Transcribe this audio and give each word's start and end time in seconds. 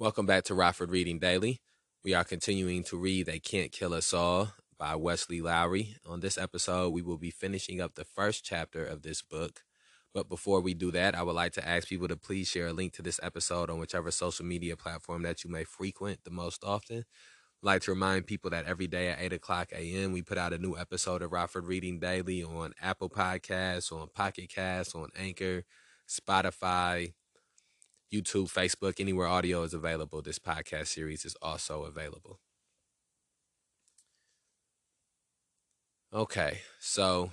Welcome 0.00 0.24
back 0.24 0.44
to 0.44 0.54
Rockford 0.54 0.90
Reading 0.90 1.18
Daily. 1.18 1.60
We 2.02 2.14
are 2.14 2.24
continuing 2.24 2.84
to 2.84 2.96
read 2.96 3.26
They 3.26 3.38
Can't 3.38 3.70
Kill 3.70 3.92
Us 3.92 4.14
All 4.14 4.54
by 4.78 4.96
Wesley 4.96 5.42
Lowery. 5.42 5.96
On 6.06 6.20
this 6.20 6.38
episode, 6.38 6.94
we 6.94 7.02
will 7.02 7.18
be 7.18 7.30
finishing 7.30 7.82
up 7.82 7.96
the 7.96 8.06
first 8.06 8.42
chapter 8.42 8.82
of 8.82 9.02
this 9.02 9.20
book. 9.20 9.60
But 10.14 10.26
before 10.26 10.62
we 10.62 10.72
do 10.72 10.90
that, 10.92 11.14
I 11.14 11.22
would 11.22 11.34
like 11.34 11.52
to 11.52 11.68
ask 11.68 11.86
people 11.86 12.08
to 12.08 12.16
please 12.16 12.48
share 12.48 12.68
a 12.68 12.72
link 12.72 12.94
to 12.94 13.02
this 13.02 13.20
episode 13.22 13.68
on 13.68 13.78
whichever 13.78 14.10
social 14.10 14.46
media 14.46 14.74
platform 14.74 15.20
that 15.24 15.44
you 15.44 15.50
may 15.50 15.64
frequent 15.64 16.20
the 16.24 16.30
most 16.30 16.64
often. 16.64 17.00
I'd 17.00 17.66
like 17.66 17.82
to 17.82 17.90
remind 17.90 18.26
people 18.26 18.48
that 18.52 18.64
every 18.64 18.86
day 18.86 19.10
at 19.10 19.20
8 19.20 19.34
o'clock 19.34 19.68
a.m., 19.70 20.12
we 20.12 20.22
put 20.22 20.38
out 20.38 20.54
a 20.54 20.58
new 20.58 20.78
episode 20.78 21.20
of 21.20 21.30
Rockford 21.30 21.66
Reading 21.66 21.98
Daily 21.98 22.42
on 22.42 22.72
Apple 22.80 23.10
Podcasts, 23.10 23.92
on 23.92 24.08
Pocket 24.14 24.48
Casts, 24.48 24.94
on 24.94 25.10
Anchor, 25.14 25.64
Spotify, 26.08 27.12
YouTube, 28.12 28.52
Facebook, 28.52 29.00
anywhere 29.00 29.26
audio 29.26 29.62
is 29.62 29.74
available. 29.74 30.22
This 30.22 30.38
podcast 30.38 30.88
series 30.88 31.24
is 31.24 31.36
also 31.40 31.84
available. 31.84 32.40
Okay, 36.12 36.58
so 36.80 37.30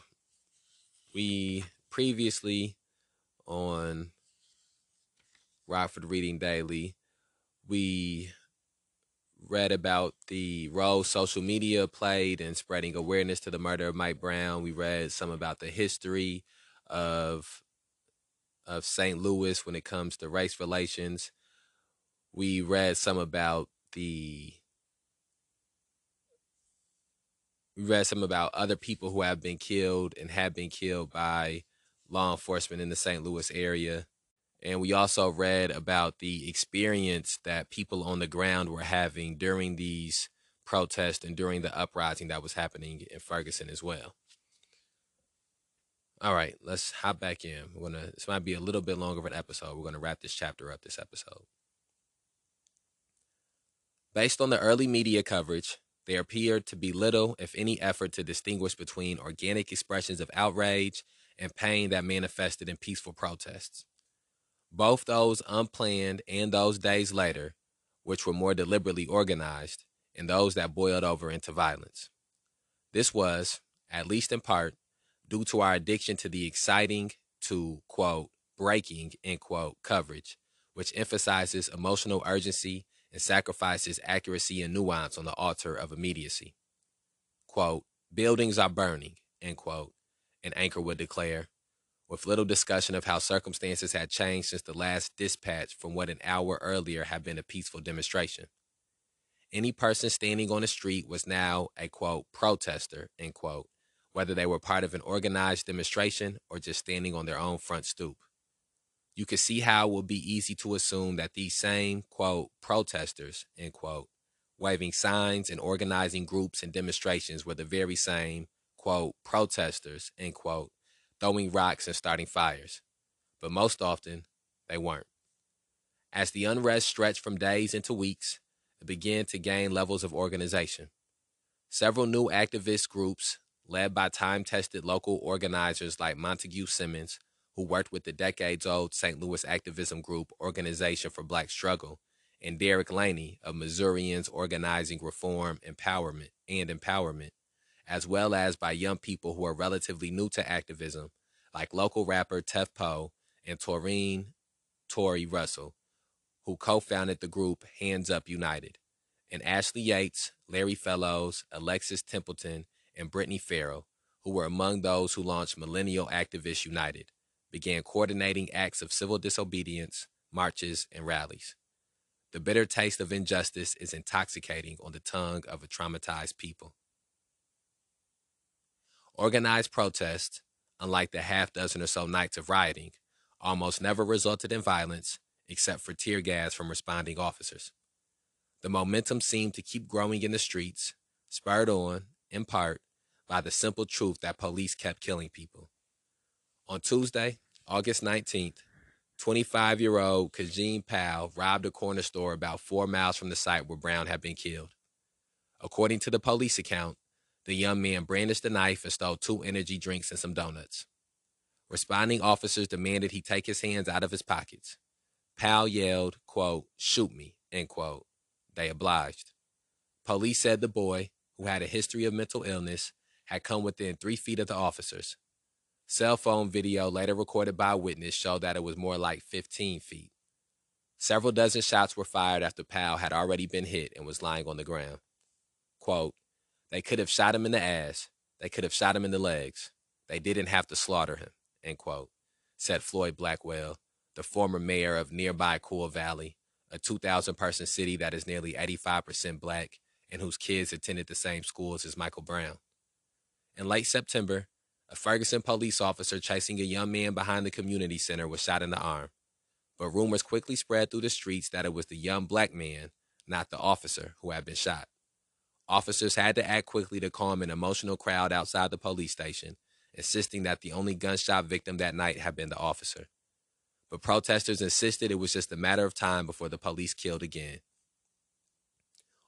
we 1.16 1.64
previously 1.90 2.76
on 3.48 4.12
Rockford 5.68 6.06
Reading 6.06 6.38
Daily, 6.38 6.96
we 7.68 8.32
read 9.50 9.72
about 9.72 10.14
the 10.28 10.70
role 10.70 11.04
social 11.04 11.42
media 11.42 11.88
played 11.88 12.40
in 12.40 12.54
spreading 12.54 12.96
awareness 12.96 13.40
to 13.42 13.52
the 13.52 13.60
murder 13.60 13.88
of 13.88 13.96
Mike 13.96 14.20
Brown. 14.20 14.62
We 14.62 14.72
read 14.72 15.12
some 15.12 15.32
about 15.32 15.60
the 15.60 15.68
history 15.68 16.44
of 16.86 17.64
of 18.68 18.86
St. 18.86 19.20
Louis 19.20 19.66
when 19.66 19.76
it 19.76 19.86
comes 19.86 20.18
to 20.18 20.30
race 20.30 20.60
relations. 20.60 21.32
We 22.34 22.62
read 22.62 22.98
some 22.98 23.18
about 23.18 23.70
the 23.94 24.54
we 27.76 27.84
read 27.84 28.08
some 28.08 28.24
about 28.24 28.54
other 28.54 28.76
people 28.76 29.12
who 29.12 29.22
have 29.22 29.40
been 29.40 29.58
killed 29.58 30.16
and 30.20 30.32
have 30.32 30.54
been 30.54 30.70
killed 30.70 31.12
by 31.12 31.64
law 32.10 32.32
enforcement 32.32 32.82
in 32.82 32.90
the 32.90 32.96
St. 32.96 33.24
Louis 33.24 33.52
area. 33.52 34.08
And 34.64 34.82
we 34.82 34.92
also 34.92 35.30
read 35.30 35.70
about 35.70 36.18
the 36.18 36.50
experience 36.50 37.38
that 37.44 37.70
people 37.70 38.04
on 38.04 38.18
the 38.18 38.28
ground 38.28 38.70
were 38.70 38.82
having 38.82 39.38
during 39.38 39.76
these 39.76 40.30
protests 40.66 41.24
and 41.24 41.38
during 41.38 41.62
the 41.62 41.78
uprising 41.78 42.28
that 42.30 42.42
was 42.42 42.54
happening 42.54 43.06
in 43.12 43.20
Ferguson 43.20 43.70
as 43.70 43.84
well. 43.84 44.16
All 46.20 46.34
right, 46.34 46.56
let's 46.64 46.92
hop 46.92 47.20
back 47.20 47.46
in. 47.46 47.66
We're 47.74 47.90
gonna 47.90 48.12
this 48.14 48.28
might 48.28 48.44
be 48.44 48.54
a 48.54 48.60
little 48.60 48.82
bit 48.82 48.98
longer 48.98 49.20
of 49.20 49.26
an 49.26 49.34
episode. 49.34 49.78
We're 49.78 49.84
gonna 49.84 50.00
wrap 50.00 50.22
this 50.22 50.34
chapter 50.34 50.72
up 50.72 50.82
this 50.82 50.98
episode. 50.98 51.44
Based 54.16 54.42
on 54.42 54.50
the 54.50 54.60
early 54.60 54.88
media 54.88 55.22
coverage, 55.22 55.78
there 56.08 56.22
appeared 56.22 56.66
to 56.68 56.76
be 56.76 56.92
little, 56.92 57.36
if 57.38 57.54
any, 57.56 57.80
effort 57.80 58.14
to 58.14 58.24
distinguish 58.24 58.74
between 58.74 59.20
organic 59.20 59.72
expressions 59.72 60.20
of 60.20 60.32
outrage 60.34 61.04
and 61.38 61.56
pain 61.56 61.92
that 61.92 62.04
manifested 62.04 62.68
in 62.68 62.78
peaceful 62.78 63.14
protests. 63.14 63.86
Both 64.72 65.06
those 65.06 65.44
unplanned 65.48 66.24
and 66.28 66.52
those 66.52 66.80
days 66.80 67.14
later, 67.14 67.54
which 68.04 68.26
were 68.26 68.34
more 68.34 68.56
deliberately 68.56 69.06
organized, 69.06 69.84
and 70.16 70.28
those 70.28 70.56
that 70.56 70.74
boiled 70.74 71.04
over 71.04 71.30
into 71.30 71.52
violence. 71.52 72.10
This 72.94 73.14
was, 73.14 73.62
at 73.92 74.08
least 74.08 74.32
in 74.32 74.42
part, 74.42 74.74
due 75.30 75.44
to 75.46 75.62
our 75.62 75.74
addiction 75.74 76.18
to 76.18 76.30
the 76.30 76.46
exciting, 76.46 77.12
to 77.42 77.82
quote, 77.88 78.30
breaking, 78.58 79.14
end 79.24 79.40
quote, 79.40 79.78
coverage, 79.84 80.38
which 80.74 80.94
emphasizes 80.96 81.70
emotional 81.70 82.24
urgency 82.26 82.86
and 83.12 83.22
sacrifices 83.22 84.00
accuracy 84.04 84.62
and 84.62 84.74
nuance 84.74 85.18
on 85.18 85.26
the 85.26 85.34
altar 85.34 85.74
of 85.74 85.92
immediacy. 85.92 86.56
Quote, 87.48 87.84
buildings 88.14 88.58
are 88.58 88.70
burning, 88.70 89.16
end 89.42 89.58
quote, 89.58 89.94
an 90.44 90.54
anchor 90.56 90.82
would 90.82 90.98
declare, 90.98 91.48
with 92.10 92.26
little 92.26 92.46
discussion 92.46 92.96
of 92.96 93.04
how 93.04 93.20
circumstances 93.20 93.92
had 93.94 94.10
changed 94.10 94.50
since 94.50 94.62
the 94.62 94.78
last 94.78 95.12
dispatch 95.18 95.76
from 95.78 95.94
what 95.94 96.10
an 96.10 96.20
hour 96.24 96.58
earlier 96.62 97.06
had 97.06 97.24
been 97.24 97.38
a 97.38 97.44
peaceful 97.44 97.82
demonstration. 97.82 98.46
Any 99.52 99.72
person 99.72 100.10
standing 100.10 100.52
on 100.52 100.62
the 100.62 100.68
street 100.68 101.08
was 101.08 101.28
now 101.28 101.70
a 101.78 101.88
quote, 101.88 102.26
protester, 102.34 103.10
end 103.18 103.34
quote, 103.34 103.68
whether 104.18 104.34
they 104.34 104.48
were 104.48 104.58
part 104.58 104.84
of 104.84 104.96
an 104.96 105.02
organized 105.02 105.68
demonstration 105.68 106.40
or 106.50 106.58
just 106.58 106.80
standing 106.80 107.14
on 107.14 107.28
their 107.28 107.38
own 107.38 107.60
front 107.60 107.86
stoop. 107.86 108.18
You 109.16 109.28
could 109.28 109.38
see 109.38 109.60
how 109.60 109.88
it 109.88 109.94
would 109.94 110.08
be 110.08 110.34
easy 110.34 110.56
to 110.56 110.74
assume 110.74 111.18
that 111.18 111.36
these 111.36 111.54
same, 111.54 112.04
quote, 112.10 112.50
protesters, 112.60 113.46
end 113.60 113.74
quote, 113.74 114.08
waving 114.58 114.94
signs 114.94 115.52
and 115.52 115.60
organizing 115.60 116.26
groups 116.26 116.64
and 116.64 116.74
demonstrations 116.74 117.46
were 117.46 117.54
the 117.54 117.64
very 117.64 117.96
same, 117.96 118.48
quote, 118.76 119.14
protesters, 119.24 120.12
end 120.18 120.34
quote, 120.34 120.72
throwing 121.20 121.52
rocks 121.52 121.86
and 121.86 121.96
starting 121.96 122.26
fires. 122.26 122.82
But 123.40 123.52
most 123.52 123.84
often, 123.84 124.24
they 124.68 124.80
weren't. 124.80 125.06
As 126.12 126.32
the 126.32 126.46
unrest 126.46 126.88
stretched 126.88 127.24
from 127.24 127.38
days 127.38 127.76
into 127.76 127.94
weeks, 127.94 128.40
it 128.82 128.88
began 128.88 129.26
to 129.26 129.38
gain 129.38 129.76
levels 129.76 130.04
of 130.04 130.12
organization. 130.12 130.88
Several 131.70 132.08
new 132.08 132.30
activist 132.30 132.90
groups, 132.90 133.38
led 133.68 133.94
by 133.94 134.10
time 134.10 134.44
tested 134.44 134.86
local 134.86 135.20
organizers 135.22 136.00
like 136.00 136.18
Montague 136.18 136.68
Simmons, 136.68 137.20
who 137.56 137.64
worked 137.64 137.92
with 137.92 138.04
the 138.04 138.14
decades 138.14 138.66
old 138.66 138.94
St. 138.94 139.20
Louis 139.20 139.44
activism 139.46 140.02
group 140.02 140.32
Organization 140.40 141.12
for 141.12 141.24
Black 141.24 141.50
Struggle, 141.50 142.00
and 142.42 142.60
Derek 142.60 142.92
Laney 142.92 143.40
of 143.44 143.56
Missourians 143.56 144.28
Organizing 144.28 145.00
Reform, 145.02 145.60
Empowerment, 145.68 146.30
and 146.48 146.70
Empowerment, 146.70 147.32
as 147.88 148.08
well 148.08 148.36
as 148.36 148.56
by 148.56 148.72
young 148.72 148.98
people 148.98 149.34
who 149.34 149.46
are 149.46 149.54
relatively 149.54 150.12
new 150.12 150.30
to 150.30 150.50
activism, 150.50 151.10
like 151.54 151.74
local 151.74 152.06
rapper 152.06 152.42
Tef 152.42 152.68
Poe 152.76 153.12
and 153.46 153.60
Taurine 153.60 154.34
Tori 154.88 155.26
Russell, 155.26 155.74
who 156.46 156.56
co 156.58 156.80
founded 156.80 157.20
the 157.20 157.28
group 157.28 157.66
Hands 157.80 158.10
Up 158.10 158.30
United, 158.30 158.78
and 159.32 159.44
Ashley 159.44 159.82
Yates, 159.82 160.32
Larry 160.48 160.76
Fellows, 160.76 161.44
Alexis 161.52 162.02
Templeton, 162.02 162.66
and 162.98 163.12
Brittany 163.12 163.38
Farrell, 163.38 163.86
who 164.24 164.32
were 164.32 164.46
among 164.46 164.82
those 164.82 165.14
who 165.14 165.24
launched 165.24 165.58
Millennial 165.58 166.08
Activists 166.08 166.66
United, 166.66 167.12
began 167.52 167.84
coordinating 167.84 168.52
acts 168.52 168.82
of 168.82 168.92
civil 168.92 169.18
disobedience, 169.18 170.08
marches, 170.32 170.88
and 170.92 171.06
rallies. 171.06 171.56
The 172.34 172.40
bitter 172.40 172.66
taste 172.66 173.00
of 173.00 173.14
injustice 173.14 173.76
is 173.78 173.94
intoxicating 173.94 174.78
on 174.84 174.92
the 174.92 175.00
tongue 175.00 175.44
of 175.48 175.64
a 175.64 175.68
traumatized 175.68 176.38
people. 176.38 176.74
Organized 179.14 179.72
protests, 179.72 180.42
unlike 180.80 181.12
the 181.12 181.22
half 181.22 181.54
dozen 181.54 181.82
or 181.82 181.88
so 181.88 182.06
nights 182.06 182.38
of 182.38 182.50
rioting, 182.50 182.92
almost 183.40 183.82
never 183.82 184.04
resulted 184.04 184.52
in 184.52 184.62
violence 184.62 185.20
except 185.50 185.82
for 185.82 185.94
tear 185.94 186.22
gas 186.22 186.54
from 186.54 186.70
responding 186.70 187.18
officers. 187.18 187.72
The 188.62 188.70
momentum 188.70 189.22
seemed 189.22 189.54
to 189.54 189.62
keep 189.62 189.88
growing 189.88 190.24
in 190.24 190.32
the 190.32 190.40
streets, 190.40 190.94
spurred 191.30 191.70
on, 191.70 192.04
in 192.30 192.44
part, 192.46 192.82
by 193.28 193.42
the 193.42 193.52
simple 193.52 193.86
truth 193.86 194.20
that 194.22 194.38
police 194.38 194.76
kept 194.76 195.02
killing 195.02 195.30
people. 195.30 195.70
On 196.70 196.80
Tuesday, 196.80 197.40
August 197.68 198.04
19th, 198.04 198.58
25 199.20 199.82
year 199.82 199.98
old 199.98 200.32
Kajim 200.32 200.86
Powell 200.86 201.32
robbed 201.36 201.66
a 201.66 201.72
corner 201.72 202.02
store 202.02 202.34
about 202.34 202.60
four 202.60 202.88
miles 202.88 203.18
from 203.18 203.30
the 203.30 203.36
site 203.36 203.68
where 203.68 203.78
Brown 203.78 204.08
had 204.08 204.22
been 204.22 204.36
killed. 204.36 204.74
According 205.62 206.00
to 206.00 206.12
the 206.12 206.20
police 206.20 206.60
account, 206.60 206.98
the 207.46 207.56
young 207.56 207.82
man 207.82 208.04
brandished 208.04 208.46
a 208.46 208.50
knife 208.50 208.84
and 208.84 208.94
stole 208.94 209.16
two 209.16 209.42
energy 209.42 209.78
drinks 209.78 210.12
and 210.12 210.20
some 210.20 210.34
donuts. 210.34 210.86
Responding 211.70 212.22
officers 212.22 212.68
demanded 212.68 213.12
he 213.12 213.22
take 213.22 213.46
his 213.46 213.62
hands 213.62 213.90
out 213.90 214.04
of 214.04 214.12
his 214.12 214.22
pockets. 214.22 214.78
Powell 215.38 215.68
yelled, 215.68 216.18
quote, 216.28 216.66
shoot 216.78 217.12
me, 217.14 217.36
end 217.52 217.70
quote. 217.70 218.06
They 218.56 218.70
obliged. 218.70 219.32
Police 220.06 220.40
said 220.40 220.62
the 220.62 220.68
boy, 220.68 221.10
who 221.38 221.46
had 221.46 221.62
a 221.62 221.68
history 221.68 222.06
of 222.06 222.14
mental 222.14 222.44
illness, 222.44 222.94
had 223.28 223.44
come 223.44 223.64
within 223.64 223.96
three 223.96 224.16
feet 224.16 224.40
of 224.40 224.48
the 224.48 224.56
officers. 224.56 225.16
Cell 225.86 226.18
phone 226.18 226.50
video 226.50 226.90
later 226.90 227.16
recorded 227.16 227.56
by 227.56 227.72
a 227.72 227.78
witness 227.78 228.14
showed 228.14 228.42
that 228.42 228.58
it 228.58 228.64
was 228.64 228.76
more 228.76 228.98
like 228.98 229.24
15 229.24 229.80
feet. 229.80 230.12
Several 230.98 231.32
dozen 231.32 231.62
shots 231.62 231.96
were 231.96 232.04
fired 232.04 232.44
after 232.44 232.64
Powell 232.64 232.98
had 232.98 233.14
already 233.14 233.46
been 233.46 233.66
hit 233.66 233.94
and 233.96 234.06
was 234.06 234.22
lying 234.22 234.48
on 234.48 234.58
the 234.58 234.64
ground. 234.64 234.98
Quote, 235.80 236.16
they 236.72 236.82
could 236.82 237.00
have 237.00 237.10
shot 237.10 237.36
him 237.36 237.46
in 237.46 237.52
the 237.52 237.62
ass. 237.62 238.10
They 238.42 238.50
could 238.50 238.64
have 238.64 238.74
shot 238.74 238.96
him 238.96 239.06
in 239.06 239.12
the 239.12 239.20
legs. 239.20 239.72
They 240.10 240.20
didn't 240.20 240.48
have 240.48 240.68
to 240.68 240.76
slaughter 240.76 241.16
him, 241.16 241.30
end 241.64 241.78
quote, 241.78 242.10
said 242.58 242.84
Floyd 242.84 243.16
Blackwell, 243.16 243.78
the 244.16 244.24
former 244.24 244.60
mayor 244.60 244.98
of 244.98 245.12
nearby 245.12 245.60
Cool 245.62 245.88
Valley, 245.90 246.38
a 246.72 246.80
2,000 246.80 247.36
person 247.36 247.66
city 247.66 247.96
that 247.98 248.14
is 248.14 248.28
nearly 248.28 248.54
85% 248.54 249.40
black 249.40 249.80
and 250.12 250.22
whose 250.22 250.38
kids 250.38 250.74
attended 250.74 251.08
the 251.08 251.16
same 251.16 251.44
schools 251.44 251.86
as 251.86 251.98
Michael 251.98 252.24
Brown. 252.24 252.58
In 253.58 253.68
late 253.68 253.88
September, 253.88 254.48
a 254.90 254.96
Ferguson 254.96 255.42
police 255.42 255.82
officer 255.82 256.20
chasing 256.20 256.60
a 256.60 256.64
young 256.64 256.92
man 256.92 257.14
behind 257.14 257.46
the 257.46 257.52
community 257.52 257.98
center 257.98 258.28
was 258.28 258.42
shot 258.42 258.62
in 258.62 258.70
the 258.70 258.78
arm. 258.78 259.10
but 259.80 259.90
rumors 259.90 260.24
quickly 260.24 260.56
spread 260.56 260.90
through 260.92 261.02
the 261.02 261.10
streets 261.10 261.50
that 261.50 261.66
it 261.66 261.74
was 261.74 261.88
the 261.88 261.98
young 261.98 262.26
black 262.26 262.54
man, 262.54 262.90
not 263.28 263.50
the 263.50 263.58
officer, 263.58 264.16
who 264.22 264.32
had 264.32 264.46
been 264.46 264.56
shot. 264.56 264.88
Officers 265.68 266.16
had 266.16 266.36
to 266.36 266.50
act 266.50 266.68
quickly 266.68 267.00
to 267.00 267.12
calm 267.12 267.42
an 267.42 267.52
emotional 267.52 267.98
crowd 267.98 268.32
outside 268.32 268.72
the 268.72 268.78
police 268.78 269.12
station, 269.12 269.58
insisting 269.94 270.44
that 270.44 270.62
the 270.62 270.72
only 270.72 270.96
gunshot 270.96 271.46
victim 271.46 271.78
that 271.78 271.96
night 271.96 272.20
had 272.20 272.36
been 272.36 272.50
the 272.50 272.58
officer. 272.58 273.08
But 273.92 274.02
protesters 274.02 274.62
insisted 274.62 275.12
it 275.12 275.20
was 275.20 275.34
just 275.34 275.52
a 275.52 275.58
matter 275.58 275.86
of 275.86 275.94
time 275.94 276.26
before 276.26 276.50
the 276.50 276.58
police 276.58 276.94
killed 276.94 277.24
again. 277.24 277.60